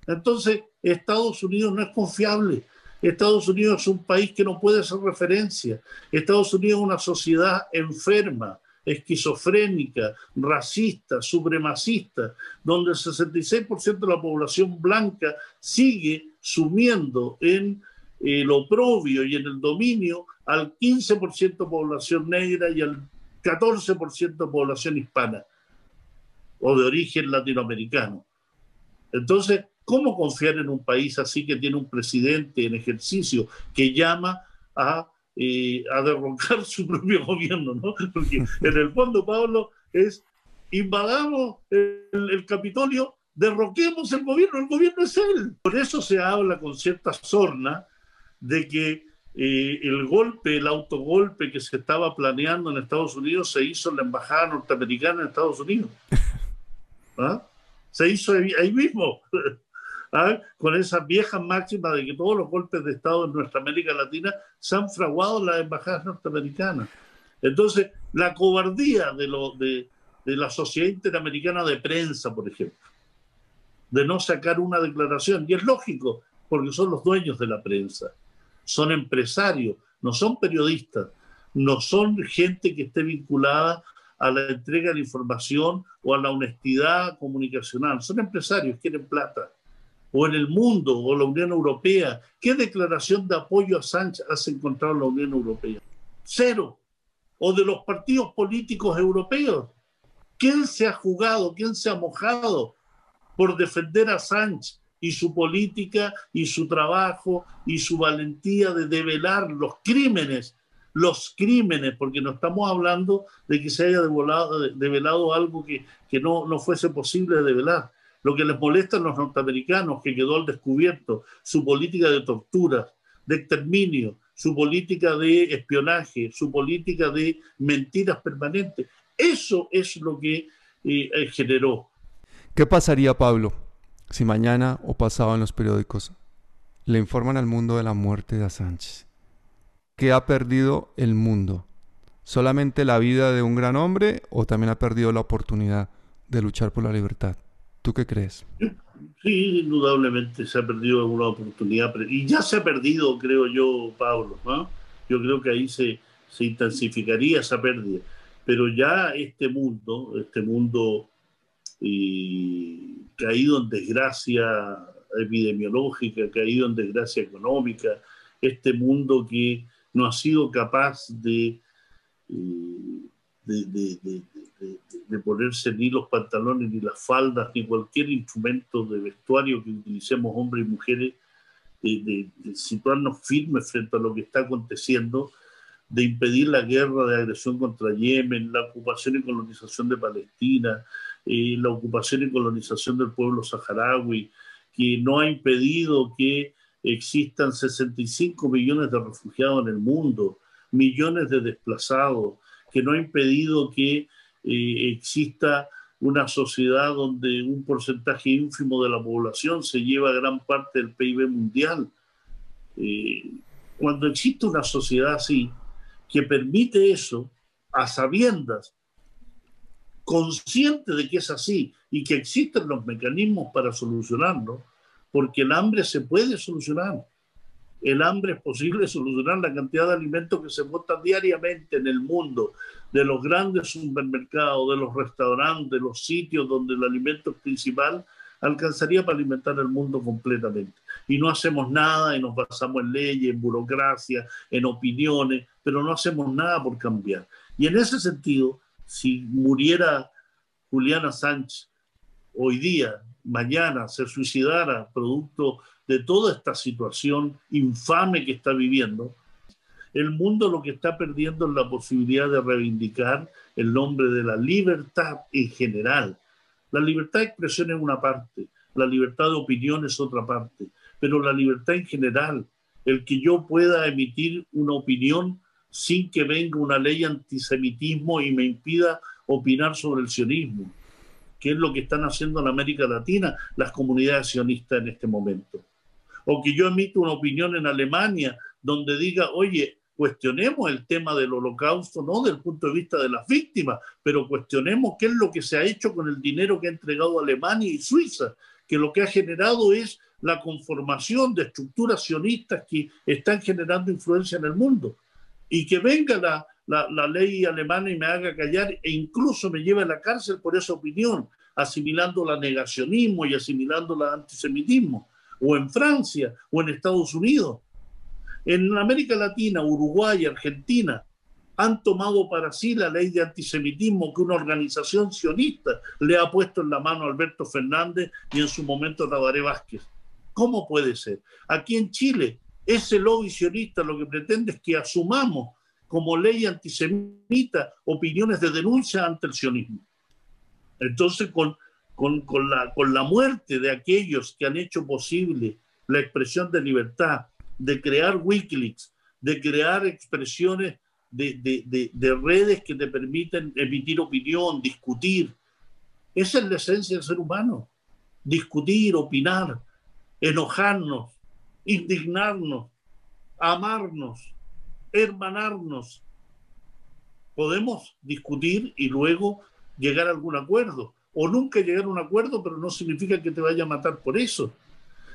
Entonces, 0.06 0.62
Estados 0.82 1.42
Unidos 1.44 1.72
no 1.72 1.82
es 1.82 1.90
confiable. 1.94 2.64
Estados 3.00 3.48
Unidos 3.48 3.82
es 3.82 3.88
un 3.88 4.04
país 4.04 4.32
que 4.32 4.44
no 4.44 4.60
puede 4.60 4.82
ser 4.82 4.98
referencia. 4.98 5.80
Estados 6.10 6.52
Unidos 6.54 6.80
es 6.80 6.84
una 6.84 6.98
sociedad 6.98 7.62
enferma, 7.72 8.58
esquizofrénica, 8.84 10.14
racista, 10.36 11.22
supremacista, 11.22 12.34
donde 12.62 12.90
el 12.92 12.96
66% 12.96 13.98
de 13.98 14.06
la 14.06 14.20
población 14.20 14.80
blanca 14.80 15.34
sigue 15.60 16.30
sumiendo 16.40 17.38
en 17.40 17.82
el 18.20 18.50
oprobio 18.50 19.24
y 19.24 19.36
en 19.36 19.46
el 19.46 19.60
dominio 19.60 20.26
al 20.46 20.76
15% 20.78 21.56
de 21.56 21.66
población 21.66 22.28
negra 22.28 22.70
y 22.70 22.80
al 22.80 23.08
14% 23.42 24.36
de 24.36 24.46
población 24.46 24.98
hispana 24.98 25.44
o 26.60 26.78
de 26.78 26.84
origen 26.84 27.30
latinoamericano. 27.30 28.24
Entonces, 29.12 29.64
¿cómo 29.84 30.16
confiar 30.16 30.56
en 30.58 30.68
un 30.68 30.84
país 30.84 31.18
así 31.18 31.44
que 31.44 31.56
tiene 31.56 31.76
un 31.76 31.90
presidente 31.90 32.64
en 32.64 32.74
ejercicio 32.74 33.48
que 33.74 33.92
llama 33.92 34.40
a, 34.74 35.08
eh, 35.36 35.84
a 35.92 36.02
derrocar 36.02 36.64
su 36.64 36.86
propio 36.86 37.24
gobierno? 37.24 37.74
¿no? 37.74 37.94
Porque 38.12 38.36
en 38.36 38.76
el 38.76 38.92
fondo, 38.92 39.24
Pablo, 39.24 39.70
es 39.92 40.24
invadamos 40.70 41.58
el, 41.70 42.08
el 42.12 42.46
Capitolio, 42.46 43.16
derroquemos 43.34 44.12
el 44.12 44.24
gobierno, 44.24 44.58
el 44.60 44.68
gobierno 44.68 45.04
es 45.04 45.16
él. 45.16 45.54
Por 45.60 45.76
eso 45.76 46.00
se 46.00 46.18
habla 46.18 46.58
con 46.58 46.74
cierta 46.74 47.12
sorna 47.12 47.86
de 48.40 48.66
que 48.66 49.06
eh, 49.34 49.80
el 49.82 50.06
golpe, 50.06 50.58
el 50.58 50.66
autogolpe 50.66 51.50
que 51.50 51.60
se 51.60 51.78
estaba 51.78 52.14
planeando 52.14 52.70
en 52.70 52.78
Estados 52.78 53.16
Unidos 53.16 53.50
se 53.50 53.64
hizo 53.64 53.90
en 53.90 53.96
la 53.96 54.02
embajada 54.02 54.48
norteamericana 54.48 55.22
en 55.22 55.28
Estados 55.28 55.60
Unidos. 55.60 55.90
¿Ah? 57.18 57.46
Se 57.90 58.08
hizo 58.08 58.32
ahí 58.32 58.72
mismo, 58.72 59.20
¿Ah? 60.14 60.38
con 60.58 60.76
esa 60.76 61.00
vieja 61.00 61.40
máxima 61.40 61.90
de 61.92 62.04
que 62.04 62.12
todos 62.12 62.36
los 62.36 62.50
golpes 62.50 62.84
de 62.84 62.92
Estado 62.92 63.24
en 63.24 63.32
nuestra 63.32 63.62
América 63.62 63.94
Latina 63.94 64.34
se 64.58 64.76
han 64.76 64.90
fraguado 64.90 65.38
en 65.38 65.46
las 65.46 65.60
embajadas 65.60 66.04
norteamericanas. 66.04 66.88
Entonces, 67.40 67.90
la 68.12 68.34
cobardía 68.34 69.12
de, 69.12 69.26
lo, 69.26 69.52
de, 69.56 69.88
la 70.26 70.50
Sociedad 70.50 70.88
Interamericana 70.88 71.64
de 71.64 71.78
Prensa, 71.78 72.34
por 72.34 72.46
ejemplo, 72.46 72.76
de 73.90 74.04
no 74.04 74.20
sacar 74.20 74.60
una 74.60 74.80
declaración, 74.80 75.46
y 75.48 75.54
es 75.54 75.62
lógico, 75.62 76.20
porque 76.46 76.72
son 76.72 76.90
los 76.90 77.02
dueños 77.02 77.38
de 77.38 77.46
la 77.46 77.62
prensa 77.62 78.12
son 78.64 78.92
empresarios, 78.92 79.76
no 80.00 80.12
son 80.12 80.38
periodistas, 80.38 81.08
no 81.54 81.80
son 81.80 82.16
gente 82.24 82.74
que 82.74 82.84
esté 82.84 83.02
vinculada 83.02 83.82
a 84.18 84.30
la 84.30 84.48
entrega 84.48 84.92
de 84.92 85.00
información 85.00 85.84
o 86.02 86.14
a 86.14 86.18
la 86.18 86.30
honestidad 86.30 87.18
comunicacional, 87.18 88.02
son 88.02 88.20
empresarios, 88.20 88.78
quieren 88.80 89.06
plata. 89.06 89.51
O 90.12 90.26
en 90.26 90.34
el 90.34 90.48
mundo, 90.48 90.98
o 90.98 91.16
la 91.16 91.24
Unión 91.24 91.52
Europea, 91.52 92.20
¿qué 92.40 92.54
declaración 92.54 93.26
de 93.26 93.36
apoyo 93.36 93.78
a 93.78 93.82
Sánchez 93.82 94.26
has 94.28 94.46
encontrado 94.48 94.94
en 94.94 95.00
la 95.00 95.06
Unión 95.06 95.32
Europea? 95.32 95.80
Cero. 96.22 96.78
O 97.38 97.52
de 97.52 97.64
los 97.64 97.82
partidos 97.84 98.32
políticos 98.34 98.98
europeos. 98.98 99.66
¿Quién 100.38 100.66
se 100.66 100.86
ha 100.86 100.92
jugado, 100.92 101.54
quién 101.54 101.74
se 101.74 101.90
ha 101.90 101.94
mojado 101.94 102.76
por 103.36 103.56
defender 103.56 104.10
a 104.10 104.18
Sánchez? 104.18 104.82
y 105.02 105.10
su 105.10 105.34
política 105.34 106.14
y 106.32 106.46
su 106.46 106.68
trabajo 106.68 107.44
y 107.66 107.78
su 107.78 107.98
valentía 107.98 108.70
de 108.70 108.86
develar 108.86 109.50
los 109.50 109.74
crímenes, 109.84 110.56
los 110.94 111.34
crímenes, 111.36 111.96
porque 111.98 112.20
no 112.20 112.30
estamos 112.30 112.70
hablando 112.70 113.26
de 113.48 113.60
que 113.60 113.68
se 113.68 113.86
haya 113.86 114.00
develado, 114.00 114.60
develado 114.76 115.34
algo 115.34 115.64
que, 115.64 115.84
que 116.08 116.20
no, 116.20 116.46
no 116.46 116.58
fuese 116.60 116.88
posible 116.90 117.42
develar. 117.42 117.90
Lo 118.22 118.36
que 118.36 118.44
les 118.44 118.58
molesta 118.58 118.96
a 118.96 119.00
los 119.00 119.16
norteamericanos, 119.16 120.00
que 120.02 120.14
quedó 120.14 120.36
al 120.36 120.46
descubierto, 120.46 121.24
su 121.42 121.64
política 121.64 122.08
de 122.10 122.20
tortura, 122.20 122.92
de 123.26 123.36
exterminio, 123.36 124.18
su 124.34 124.54
política 124.54 125.16
de 125.16 125.44
espionaje, 125.44 126.30
su 126.32 126.50
política 126.50 127.10
de 127.10 127.38
mentiras 127.58 128.18
permanentes. 128.22 128.88
Eso 129.16 129.68
es 129.70 129.96
lo 129.96 130.18
que 130.18 130.36
eh, 130.36 130.48
eh, 130.84 131.26
generó. 131.32 131.90
¿Qué 132.54 132.66
pasaría, 132.66 133.14
Pablo, 133.14 133.52
si 134.10 134.24
mañana 134.24 134.80
o 134.84 134.96
pasado 134.96 135.34
en 135.34 135.40
los 135.40 135.52
periódicos 135.52 136.12
le 136.84 136.98
informan 136.98 137.36
al 137.36 137.46
mundo 137.46 137.76
de 137.76 137.82
la 137.82 137.94
muerte 137.94 138.36
de 138.36 138.50
Sánchez, 138.50 139.06
¿qué 139.96 140.12
ha 140.12 140.26
perdido 140.26 140.92
el 140.96 141.14
mundo? 141.14 141.66
¿Solamente 142.24 142.84
la 142.84 142.98
vida 142.98 143.32
de 143.32 143.42
un 143.42 143.54
gran 143.54 143.76
hombre 143.76 144.22
o 144.30 144.44
también 144.44 144.70
ha 144.70 144.78
perdido 144.78 145.12
la 145.12 145.20
oportunidad 145.20 145.90
de 146.28 146.42
luchar 146.42 146.72
por 146.72 146.84
la 146.84 146.92
libertad? 146.92 147.36
¿Tú 147.82 147.92
qué 147.92 148.06
crees? 148.06 148.46
Sí, 149.22 149.60
indudablemente 149.60 150.46
se 150.46 150.58
ha 150.58 150.66
perdido 150.66 151.04
una 151.06 151.26
oportunidad 151.26 151.92
y 152.08 152.24
ya 152.26 152.40
se 152.40 152.56
ha 152.56 152.64
perdido, 152.64 153.18
creo 153.18 153.48
yo, 153.48 153.92
Pablo. 153.98 154.38
Yo 155.08 155.20
creo 155.20 155.40
que 155.40 155.50
ahí 155.50 155.68
se, 155.68 155.98
intensificaría 156.38 157.40
esa 157.40 157.60
pérdida. 157.60 158.00
Pero 158.44 158.68
ya 158.68 159.10
este 159.10 159.48
mundo, 159.48 160.14
este 160.18 160.42
mundo 160.42 161.08
y 161.80 163.02
caído 163.16 163.62
en 163.62 163.68
desgracia 163.68 164.44
epidemiológica, 165.20 166.30
caído 166.30 166.66
en 166.66 166.76
desgracia 166.76 167.24
económica, 167.24 167.88
este 168.40 168.72
mundo 168.72 169.26
que 169.28 169.66
no 169.92 170.06
ha 170.06 170.12
sido 170.12 170.50
capaz 170.50 171.08
de, 171.08 171.60
eh, 172.28 173.02
ponerse 175.24 175.72
ni 175.72 175.90
los 175.90 176.08
pantalones, 176.08 176.70
ni 176.70 176.80
las 176.80 177.04
faldas, 177.04 177.50
ni 177.54 177.66
cualquier 177.66 178.10
instrumento 178.10 178.84
de 178.84 179.00
vestuario 179.00 179.62
que 179.62 179.70
utilicemos 179.70 180.32
hombres 180.34 180.66
y 180.66 180.70
mujeres, 180.70 181.14
de, 181.82 182.28
situarnos 182.54 183.20
firmes 183.22 183.70
frente 183.70 183.96
a 183.96 184.00
lo 184.00 184.14
que 184.14 184.22
está 184.22 184.40
aconteciendo, 184.40 185.32
de 185.88 186.04
impedir 186.04 186.48
la 186.48 186.62
guerra 186.62 187.06
de 187.06 187.22
agresión 187.22 187.58
contra 187.58 187.92
Yemen, 187.92 188.52
la 188.52 188.62
ocupación 188.62 189.16
y 189.16 189.22
colonización 189.22 189.88
de 189.88 189.96
Palestina, 189.96 190.84
la 191.24 191.70
ocupación 191.70 192.22
y 192.22 192.30
colonización 192.30 192.98
del 192.98 193.10
pueblo 193.10 193.42
saharaui, 193.42 194.30
que 194.72 194.98
no 194.98 195.20
ha 195.20 195.28
impedido 195.28 196.14
que 196.16 196.54
existan 196.82 197.52
65 197.52 198.48
millones 198.48 198.90
de 198.90 198.98
refugiados 198.98 199.66
en 199.66 199.74
el 199.74 199.78
mundo, 199.78 200.38
millones 200.70 201.28
de 201.28 201.40
desplazados, 201.40 202.34
que 202.72 202.82
no 202.82 202.92
ha 202.92 202.98
impedido 202.98 203.70
que 203.70 204.08
eh, 204.44 204.92
exista 204.92 205.68
una 206.00 206.26
sociedad 206.26 206.94
donde 206.94 207.42
un 207.42 207.64
porcentaje 207.64 208.30
ínfimo 208.30 208.82
de 208.82 208.90
la 208.90 209.02
población 209.02 209.62
se 209.62 209.78
lleva 209.80 210.12
gran 210.12 210.40
parte 210.40 210.80
del 210.80 210.92
PIB 210.94 211.28
mundial. 211.28 211.88
Eh, 212.76 213.30
cuando 213.78 214.08
existe 214.08 214.46
una 214.46 214.62
sociedad 214.62 215.14
así, 215.14 215.50
que 216.08 216.22
permite 216.22 216.90
eso, 216.90 217.30
a 217.72 217.86
sabiendas 217.86 218.74
consciente 220.04 220.92
de 220.92 221.08
que 221.08 221.18
es 221.18 221.30
así 221.30 221.72
y 221.90 222.04
que 222.04 222.14
existen 222.14 222.68
los 222.68 222.84
mecanismos 222.84 223.48
para 223.54 223.72
solucionarlo, 223.72 224.64
porque 225.10 225.42
el 225.42 225.52
hambre 225.52 225.84
se 225.84 226.00
puede 226.00 226.36
solucionar. 226.36 227.06
El 227.82 228.02
hambre 228.02 228.34
es 228.34 228.40
posible 228.40 228.86
solucionar 228.86 229.38
la 229.38 229.52
cantidad 229.52 229.88
de 229.88 229.94
alimentos 229.94 230.40
que 230.40 230.50
se 230.50 230.62
botan 230.62 231.02
diariamente 231.02 231.76
en 231.76 231.86
el 231.86 232.00
mundo, 232.00 232.52
de 232.92 233.04
los 233.04 233.22
grandes 233.22 233.68
supermercados, 233.70 234.70
de 234.70 234.76
los 234.76 234.94
restaurantes, 234.94 235.80
los 235.80 236.04
sitios 236.04 236.48
donde 236.48 236.74
el 236.74 236.84
alimento 236.84 237.32
principal, 237.32 238.04
alcanzaría 238.42 239.04
para 239.04 239.16
alimentar 239.16 239.58
el 239.58 239.68
mundo 239.68 240.00
completamente. 240.02 240.80
Y 241.08 241.16
no 241.16 241.28
hacemos 241.28 241.70
nada 241.70 242.16
y 242.16 242.20
nos 242.20 242.34
basamos 242.34 242.82
en 242.82 242.92
leyes, 242.92 243.32
en 243.32 243.40
burocracia, 243.40 244.26
en 244.50 244.64
opiniones, 244.64 245.46
pero 245.62 245.82
no 245.82 245.92
hacemos 245.92 246.32
nada 246.34 246.62
por 246.62 246.76
cambiar. 246.76 247.26
Y 247.56 247.68
en 247.68 247.76
ese 247.76 248.00
sentido, 248.00 248.60
si 248.84 249.20
muriera 249.28 250.10
Juliana 250.70 251.12
Sánchez 251.12 251.68
hoy 252.34 252.58
día, 252.58 253.00
mañana, 253.24 253.86
se 253.86 254.06
suicidara 254.06 254.88
producto 254.92 255.60
de 255.92 256.04
toda 256.04 256.32
esta 256.32 256.54
situación 256.54 257.38
infame 257.50 258.24
que 258.24 258.32
está 258.32 258.52
viviendo, 258.52 259.14
el 259.94 260.10
mundo 260.10 260.48
lo 260.48 260.62
que 260.62 260.70
está 260.70 260.96
perdiendo 260.96 261.46
es 261.46 261.54
la 261.54 261.68
posibilidad 261.68 262.30
de 262.30 262.40
reivindicar 262.40 263.30
el 263.56 263.72
nombre 263.72 264.08
de 264.10 264.24
la 264.24 264.36
libertad 264.36 265.20
en 265.32 265.50
general. 265.50 266.18
La 266.70 266.80
libertad 266.80 267.20
de 267.20 267.26
expresión 267.26 267.70
es 267.70 267.76
una 267.78 268.00
parte, 268.00 268.48
la 268.74 268.86
libertad 268.86 269.26
de 269.26 269.36
opinión 269.36 269.84
es 269.84 270.00
otra 270.00 270.26
parte, 270.26 270.68
pero 270.98 271.20
la 271.20 271.32
libertad 271.32 271.74
en 271.74 271.86
general, 271.86 272.46
el 272.86 273.04
que 273.04 273.20
yo 273.20 273.46
pueda 273.46 273.86
emitir 273.86 274.46
una 274.52 274.72
opinión 274.72 275.40
sin 275.68 276.10
que 276.10 276.24
venga 276.24 276.58
una 276.58 276.78
ley 276.78 277.04
antisemitismo 277.04 278.20
y 278.20 278.32
me 278.32 278.44
impida 278.44 279.00
opinar 279.26 279.76
sobre 279.76 280.02
el 280.02 280.08
sionismo, 280.08 280.72
que 281.38 281.50
es 281.50 281.56
lo 281.56 281.72
que 281.72 281.80
están 281.80 282.02
haciendo 282.04 282.40
en 282.40 282.48
América 282.48 282.86
Latina 282.86 283.36
las 283.56 283.72
comunidades 283.72 284.28
sionistas 284.28 284.80
en 284.80 284.88
este 284.88 285.06
momento. 285.06 285.62
O 286.26 286.42
que 286.42 286.54
yo 286.54 286.68
emito 286.68 287.00
una 287.00 287.12
opinión 287.12 287.56
en 287.56 287.66
Alemania 287.66 288.38
donde 288.60 288.96
diga, 288.96 289.30
oye, 289.32 289.78
cuestionemos 289.94 290.70
el 290.70 290.86
tema 290.86 291.14
del 291.14 291.32
holocausto, 291.32 292.02
no 292.02 292.22
del 292.22 292.40
punto 292.40 292.68
de 292.68 292.72
vista 292.72 292.98
de 292.98 293.08
las 293.08 293.26
víctimas, 293.26 293.78
pero 294.02 294.26
cuestionemos 294.26 294.94
qué 294.98 295.06
es 295.06 295.12
lo 295.12 295.30
que 295.30 295.42
se 295.42 295.56
ha 295.56 295.62
hecho 295.62 295.94
con 295.94 296.08
el 296.08 296.20
dinero 296.20 296.60
que 296.60 296.68
ha 296.68 296.70
entregado 296.70 297.20
Alemania 297.20 297.70
y 297.70 297.78
Suiza, 297.78 298.34
que 298.66 298.78
lo 298.78 298.92
que 298.92 299.02
ha 299.02 299.06
generado 299.06 299.72
es 299.72 300.00
la 300.22 300.40
conformación 300.40 301.34
de 301.34 301.42
estructuras 301.42 302.02
sionistas 302.02 302.64
que 302.68 302.88
están 303.04 303.42
generando 303.42 303.90
influencia 303.90 304.38
en 304.38 304.44
el 304.44 304.54
mundo. 304.54 304.96
Y 305.48 305.66
que 305.66 305.78
venga 305.78 306.16
la, 306.16 306.46
la, 306.66 306.88
la, 306.90 307.06
ley 307.06 307.44
alemana 307.44 307.90
y 307.90 307.98
me 307.98 308.06
haga 308.06 308.34
callar 308.34 308.78
e 308.82 308.90
incluso 308.90 309.50
me 309.50 309.60
lleve 309.60 309.82
a 309.82 309.86
la 309.86 310.00
cárcel 310.00 310.40
por 310.40 310.56
esa 310.56 310.72
opinión, 310.72 311.28
asimilando 311.54 312.24
la 312.24 312.38
negacionismo 312.38 313.26
y 313.26 313.34
asimilando 313.34 313.94
el 313.94 314.02
antisemitismo, 314.02 315.08
o 315.42 315.56
en 315.56 315.68
Francia 315.68 316.32
o 316.50 316.62
en 316.62 316.70
Estados 316.70 317.14
Unidos. 317.14 317.58
En 318.44 318.76
América 318.78 319.14
Latina, 319.16 319.62
Uruguay, 319.62 320.24
Argentina, 320.24 321.04
han 321.56 321.82
tomado 321.82 322.28
para 322.28 322.50
sí 322.50 322.74
la 322.74 322.88
ley 322.88 323.10
de 323.10 323.22
antisemitismo 323.22 324.12
que 324.14 324.22
una 324.22 324.36
organización 324.36 325.12
sionista 325.12 325.80
le 326.00 326.16
ha 326.16 326.30
puesto 326.30 326.62
en 326.62 326.70
la 326.70 326.80
mano 326.80 327.04
a 327.04 327.08
Alberto 327.08 327.44
Fernández 327.44 328.10
y 328.32 328.40
en 328.40 328.48
su 328.48 328.62
momento 328.62 329.04
a 329.04 329.10
Tabaré 329.10 329.40
Vázquez. 329.40 329.82
¿Cómo 330.32 330.66
puede 330.66 330.96
ser? 330.96 331.20
Aquí 331.48 331.76
en 331.76 331.90
Chile, 331.90 332.40
ese 332.64 332.98
lobby 332.98 333.28
sionista 333.28 333.82
lo 333.82 333.98
que 333.98 334.06
pretende 334.06 334.52
es 334.52 334.60
que 334.60 334.76
asumamos 334.76 335.50
como 335.86 336.16
ley 336.16 336.46
antisemita 336.46 337.74
opiniones 337.84 338.40
de 338.40 338.50
denuncia 338.50 339.04
ante 339.04 339.26
el 339.26 339.34
sionismo. 339.34 339.80
Entonces, 340.80 341.30
con, 341.30 341.54
con, 341.94 342.22
con, 342.22 342.48
la, 342.50 342.72
con 342.74 342.92
la 342.94 343.02
muerte 343.02 343.58
de 343.58 343.70
aquellos 343.70 344.36
que 344.38 344.46
han 344.46 344.56
hecho 344.56 344.86
posible 344.86 345.58
la 345.86 346.00
expresión 346.00 346.50
de 346.50 346.60
libertad, 346.60 347.26
de 347.58 347.80
crear 347.80 348.16
Wikileaks, 348.16 348.94
de 349.20 349.40
crear 349.40 349.86
expresiones 349.86 350.78
de, 351.10 351.34
de, 351.34 351.62
de, 351.66 351.90
de, 351.92 352.14
redes 352.14 352.62
que 352.64 352.74
te 352.74 352.86
permiten 352.86 353.52
emitir 353.54 354.00
opinión, 354.00 354.62
discutir. 354.62 355.34
Esa 356.14 356.38
es 356.38 356.44
la 356.44 356.56
esencia 356.56 356.96
del 356.96 357.04
ser 357.04 357.18
humano. 357.18 357.68
Discutir, 358.24 358.96
opinar, 358.96 359.60
enojarnos, 360.20 361.12
indignarnos, 361.64 362.70
amarnos, 363.38 364.34
hermanarnos. 364.92 366.02
Podemos 367.34 367.96
discutir 368.00 368.72
y 368.76 368.88
luego 368.88 369.40
llegar 369.78 370.06
a 370.06 370.10
algún 370.10 370.36
acuerdo. 370.36 370.94
O 371.14 371.28
nunca 371.28 371.60
llegar 371.60 371.84
a 371.84 371.88
un 371.88 371.98
acuerdo, 371.98 372.42
pero 372.42 372.56
no 372.56 372.70
significa 372.70 373.20
que 373.22 373.30
te 373.30 373.40
vaya 373.40 373.64
a 373.64 373.66
matar 373.66 374.00
por 374.00 374.16
eso. 374.18 374.52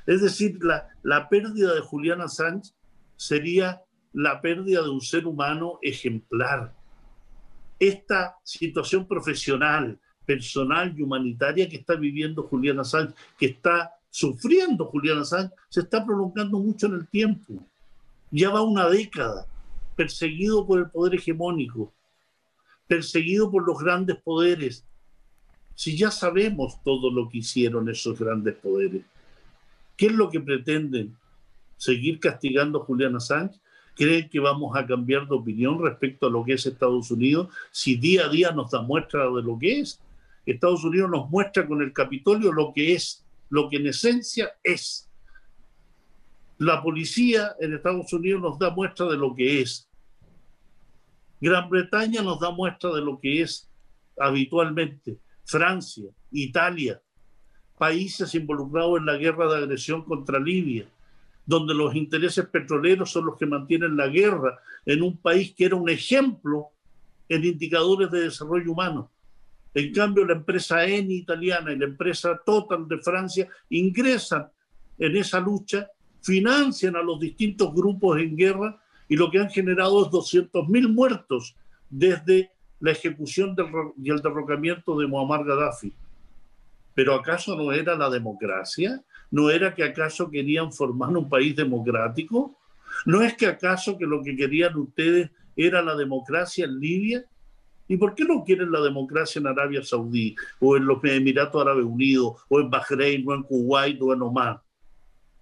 Es 0.05 0.21
decir, 0.21 0.63
la, 0.63 0.87
la 1.03 1.27
pérdida 1.27 1.73
de 1.73 1.81
Juliana 1.81 2.27
Sánchez 2.27 2.73
sería 3.15 3.83
la 4.13 4.41
pérdida 4.41 4.81
de 4.81 4.89
un 4.89 5.01
ser 5.01 5.27
humano 5.27 5.79
ejemplar. 5.81 6.73
Esta 7.79 8.37
situación 8.43 9.05
profesional, 9.05 9.99
personal 10.25 10.93
y 10.97 11.03
humanitaria 11.03 11.69
que 11.69 11.77
está 11.77 11.95
viviendo 11.95 12.43
Juliana 12.43 12.83
Sánchez, 12.83 13.15
que 13.37 13.47
está 13.47 13.91
sufriendo 14.09 14.85
Juliana 14.85 15.23
Sánchez, 15.23 15.57
se 15.69 15.81
está 15.81 16.05
prolongando 16.05 16.59
mucho 16.59 16.87
en 16.87 16.93
el 16.95 17.07
tiempo. 17.07 17.53
Ya 18.31 18.49
va 18.49 18.61
una 18.61 18.89
década 18.89 19.45
perseguido 19.95 20.65
por 20.65 20.79
el 20.79 20.89
poder 20.89 21.15
hegemónico, 21.15 21.93
perseguido 22.87 23.51
por 23.51 23.67
los 23.67 23.77
grandes 23.77 24.17
poderes. 24.17 24.85
Si 25.77 25.95
ya 25.95 26.09
sabemos 26.09 26.81
todo 26.83 27.11
lo 27.11 27.29
que 27.29 27.37
hicieron 27.37 27.87
esos 27.87 28.17
grandes 28.17 28.55
poderes, 28.55 29.03
¿Qué 29.97 30.05
es 30.05 30.13
lo 30.13 30.29
que 30.29 30.39
pretenden? 30.39 31.17
¿Seguir 31.75 32.19
castigando 32.19 32.79
a 32.79 32.85
Julián 32.85 33.15
Assange? 33.15 33.59
¿Creen 33.95 34.29
que 34.29 34.39
vamos 34.39 34.77
a 34.77 34.85
cambiar 34.85 35.27
de 35.27 35.33
opinión 35.33 35.83
respecto 35.83 36.27
a 36.27 36.29
lo 36.29 36.45
que 36.45 36.53
es 36.53 36.67
Estados 36.67 37.09
Unidos 37.09 37.47
si 37.71 37.95
día 37.95 38.25
a 38.25 38.29
día 38.29 38.51
nos 38.51 38.69
da 38.69 38.83
muestra 38.83 39.23
de 39.23 39.41
lo 39.41 39.57
que 39.57 39.79
es? 39.79 39.99
Estados 40.45 40.83
Unidos 40.83 41.09
nos 41.09 41.29
muestra 41.31 41.67
con 41.67 41.81
el 41.81 41.91
Capitolio 41.91 42.53
lo 42.53 42.71
que 42.73 42.93
es, 42.93 43.25
lo 43.49 43.69
que 43.69 43.77
en 43.77 43.87
esencia 43.87 44.51
es. 44.63 45.09
La 46.59 46.81
policía 46.81 47.55
en 47.59 47.73
Estados 47.73 48.13
Unidos 48.13 48.41
nos 48.41 48.59
da 48.59 48.69
muestra 48.69 49.07
de 49.07 49.17
lo 49.17 49.35
que 49.35 49.61
es. 49.61 49.89
Gran 51.41 51.69
Bretaña 51.69 52.21
nos 52.21 52.39
da 52.39 52.51
muestra 52.51 52.93
de 52.93 53.01
lo 53.01 53.19
que 53.19 53.41
es 53.41 53.67
habitualmente. 54.19 55.17
Francia, 55.47 56.09
Italia, 56.31 57.01
países 57.77 58.35
involucrados 58.35 58.99
en 58.99 59.05
la 59.05 59.15
guerra 59.15 59.47
de 59.47 59.63
agresión 59.63 60.03
contra 60.03 60.39
Libia, 60.39 60.85
donde 61.45 61.73
los 61.73 61.95
intereses 61.95 62.45
petroleros 62.47 63.09
son 63.09 63.27
los 63.27 63.37
que 63.37 63.45
mantienen 63.45 63.95
la 63.95 64.07
guerra 64.07 64.59
en 64.85 65.01
un 65.01 65.15
país 65.17 65.53
que 65.55 65.65
era 65.65 65.77
un 65.77 65.87
ejemplo 65.89 66.67
en 67.29 67.45
indicadores 67.45 68.11
de 68.11 68.21
desarrollo 68.21 68.73
humano. 68.73 69.09
En 69.73 69.93
cambio, 69.93 70.25
la 70.25 70.33
empresa 70.33 70.85
Eni 70.85 71.15
italiana 71.15 71.71
y 71.71 71.77
la 71.77 71.85
empresa 71.85 72.41
Total 72.45 72.85
de 72.85 72.97
Francia 72.97 73.47
ingresan 73.69 74.49
en 74.97 75.15
esa 75.15 75.39
lucha, 75.39 75.87
financian 76.21 76.97
a 76.97 77.01
los 77.01 77.21
distintos 77.21 77.73
grupos 77.73 78.19
en 78.19 78.35
guerra 78.35 78.81
y 79.07 79.15
lo 79.15 79.31
que 79.31 79.39
han 79.39 79.49
generado 79.49 80.03
es 80.03 80.11
200.000 80.11 80.93
muertos 80.93 81.55
desde 81.89 82.51
la 82.79 82.91
ejecución 82.91 83.55
del, 83.55 83.67
y 84.01 84.09
el 84.09 84.21
derrocamiento 84.21 84.97
de 84.97 85.07
Muammar 85.07 85.43
Gaddafi. 85.43 85.93
Pero 86.93 87.13
¿acaso 87.13 87.55
no 87.55 87.71
era 87.71 87.95
la 87.95 88.09
democracia? 88.09 89.01
¿No 89.29 89.49
era 89.49 89.73
que 89.75 89.83
acaso 89.83 90.29
querían 90.29 90.71
formar 90.71 91.09
un 91.09 91.29
país 91.29 91.55
democrático? 91.55 92.55
¿No 93.05 93.21
es 93.21 93.35
que 93.35 93.45
acaso 93.45 93.97
que 93.97 94.05
lo 94.05 94.23
que 94.23 94.35
querían 94.35 94.75
ustedes 94.77 95.29
era 95.55 95.81
la 95.81 95.95
democracia 95.95 96.65
en 96.65 96.79
Libia? 96.79 97.25
¿Y 97.87 97.97
por 97.97 98.15
qué 98.15 98.25
no 98.25 98.43
quieren 98.43 98.71
la 98.71 98.81
democracia 98.81 99.39
en 99.39 99.47
Arabia 99.47 99.83
Saudí 99.83 100.35
o 100.59 100.75
en 100.75 100.85
los 100.85 101.03
Emiratos 101.03 101.61
Árabes 101.61 101.85
Unidos 101.85 102.41
o 102.49 102.59
en 102.59 102.69
Bahrein 102.69 103.23
o 103.27 103.33
en 103.33 103.43
Kuwait 103.43 104.01
o 104.01 104.13
en 104.13 104.21
Oman? 104.21 104.59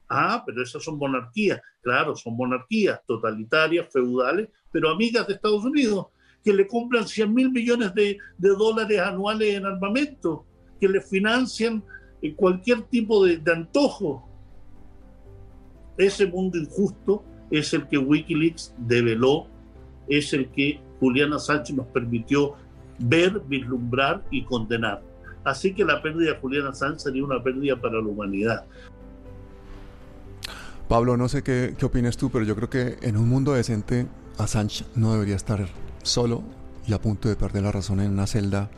Ah, 0.07 0.43
pero 0.45 0.61
esas 0.61 0.83
son 0.83 0.97
monarquías. 0.97 1.59
Claro, 1.81 2.15
son 2.15 2.35
monarquías 2.35 3.01
totalitarias, 3.05 3.91
feudales, 3.91 4.49
pero 4.71 4.89
amigas 4.89 5.25
de 5.27 5.33
Estados 5.33 5.63
Unidos, 5.63 6.07
que 6.45 6.53
le 6.53 6.67
compran 6.67 7.07
100 7.07 7.33
mil 7.33 7.51
millones 7.51 7.93
de, 7.95 8.19
de 8.37 8.49
dólares 8.49 8.99
anuales 8.99 9.55
en 9.55 9.65
armamento 9.65 10.45
que 10.79 10.87
le 10.87 11.01
financian 11.01 11.83
cualquier 12.33 12.83
tipo 12.83 13.25
de, 13.25 13.37
de 13.37 13.51
antojo. 13.51 14.27
Ese 15.97 16.25
mundo 16.25 16.57
injusto 16.57 17.23
es 17.51 17.73
el 17.73 17.87
que 17.87 17.97
Wikileaks 17.97 18.73
develó, 18.77 19.47
es 20.07 20.33
el 20.33 20.49
que 20.49 20.79
Juliana 20.99 21.39
Sánchez 21.39 21.75
nos 21.75 21.87
permitió 21.87 22.55
ver, 22.99 23.41
vislumbrar 23.47 24.23
y 24.31 24.43
condenar. 24.43 25.01
Así 25.43 25.73
que 25.73 25.85
la 25.85 26.01
pérdida 26.01 26.33
de 26.33 26.39
Juliana 26.39 26.73
Sánchez 26.73 27.03
sería 27.03 27.23
una 27.23 27.41
pérdida 27.41 27.79
para 27.79 27.95
la 27.95 28.07
humanidad. 28.07 28.65
Pablo, 30.87 31.17
no 31.17 31.27
sé 31.27 31.43
qué, 31.43 31.75
qué 31.77 31.85
opinas 31.85 32.17
tú, 32.17 32.29
pero 32.29 32.45
yo 32.45 32.55
creo 32.55 32.69
que 32.69 32.97
en 33.01 33.17
un 33.17 33.27
mundo 33.27 33.53
decente 33.53 34.07
Assange 34.37 34.85
no 34.95 35.13
debería 35.13 35.35
estar 35.35 35.67
solo 36.05 36.43
y 36.87 36.93
a 36.93 37.01
punto 37.01 37.29
de 37.29 37.35
perder 37.35 37.63
la 37.63 37.71
razón 37.71 37.99
en 37.99 38.11
una 38.11 38.27
celda 38.27 38.69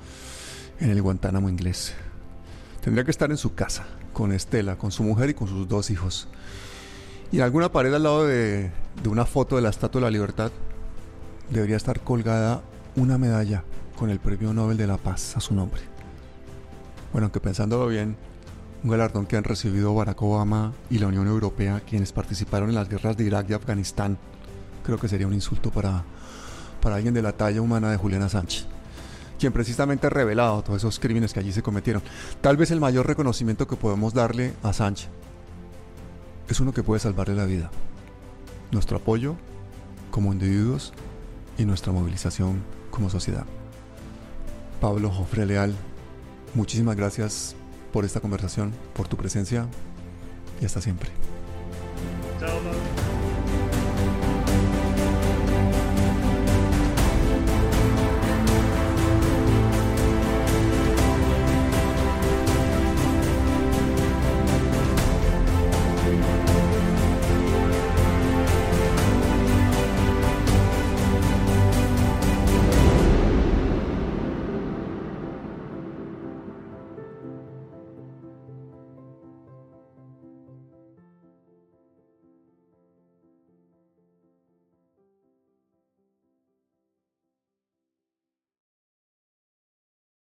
en 0.80 0.89
el 0.89 1.01
Guantánamo 1.01 1.49
inglés. 1.49 1.93
Tendría 2.82 3.03
que 3.03 3.11
estar 3.11 3.30
en 3.32 3.38
su 3.38 3.53
casa, 3.53 3.86
con 4.13 4.32
Estela, 4.32 4.78
con 4.78 4.91
su 4.91 5.03
mujer 5.03 5.30
y 5.30 5.34
con 5.34 5.47
sus 5.47 5.67
dos 5.67 5.89
hijos. 5.89 6.28
Y 7.32 7.38
en 7.38 7.43
alguna 7.43 7.71
pared 7.71 7.93
al 7.93 8.03
lado 8.03 8.25
de, 8.25 8.71
de 9.03 9.09
una 9.09 9.25
foto 9.25 9.57
de 9.57 9.61
la 9.61 9.69
Estatua 9.69 9.99
de 9.99 10.05
la 10.05 10.11
Libertad 10.11 10.51
debería 11.49 11.75
estar 11.75 11.99
colgada 11.99 12.61
una 12.95 13.17
medalla 13.17 13.63
con 13.97 14.09
el 14.09 14.19
Premio 14.19 14.53
Nobel 14.53 14.78
de 14.78 14.88
la 14.88 14.97
Paz 14.97 15.36
a 15.36 15.39
su 15.39 15.53
nombre. 15.53 15.82
Bueno, 17.11 17.25
aunque 17.25 17.39
pensándolo 17.39 17.88
bien, 17.88 18.15
un 18.84 18.89
galardón 18.91 19.25
que 19.25 19.38
han 19.38 19.43
recibido 19.43 19.93
Barack 19.93 20.21
Obama 20.21 20.73
y 20.89 20.99
la 20.99 21.07
Unión 21.07 21.28
Europea, 21.28 21.82
quienes 21.82 22.11
participaron 22.11 22.69
en 22.69 22.75
las 22.75 22.89
guerras 22.89 23.17
de 23.17 23.25
Irak 23.25 23.49
y 23.49 23.53
Afganistán, 23.53 24.17
creo 24.84 24.97
que 24.97 25.07
sería 25.07 25.28
un 25.28 25.34
insulto 25.34 25.71
para, 25.71 26.03
para 26.88 26.95
alguien 26.95 27.13
de 27.13 27.21
la 27.21 27.33
talla 27.33 27.61
humana 27.61 27.91
de 27.91 27.97
Juliana 27.97 28.29
Sánchez 28.29 28.65
quien 29.38 29.51
precisamente 29.51 30.07
ha 30.07 30.09
revelado 30.09 30.63
todos 30.63 30.77
esos 30.77 30.99
crímenes 30.99 31.33
que 31.33 31.41
allí 31.41 31.51
se 31.51 31.61
cometieron. 31.61 32.01
Tal 32.39 32.55
vez 32.55 32.71
el 32.71 32.79
mayor 32.79 33.05
reconocimiento 33.05 33.67
que 33.67 33.75
podemos 33.75 34.13
darle 34.13 34.53
a 34.63 34.71
Sánchez 34.71 35.09
es 36.47 36.59
uno 36.61 36.71
que 36.71 36.81
puede 36.81 37.01
salvarle 37.01 37.35
la 37.35 37.45
vida. 37.45 37.69
Nuestro 38.71 38.97
apoyo 38.97 39.35
como 40.11 40.31
individuos 40.31 40.93
y 41.57 41.65
nuestra 41.65 41.91
movilización 41.91 42.63
como 42.89 43.09
sociedad. 43.09 43.45
Pablo 44.79 45.11
Jofre 45.11 45.45
Leal, 45.45 45.75
muchísimas 46.53 46.95
gracias 46.95 47.53
por 47.91 48.05
esta 48.05 48.21
conversación, 48.21 48.71
por 48.95 49.09
tu 49.09 49.17
presencia 49.17 49.67
y 50.61 50.65
hasta 50.65 50.79
siempre. 50.79 51.11
Chao, 52.39 52.57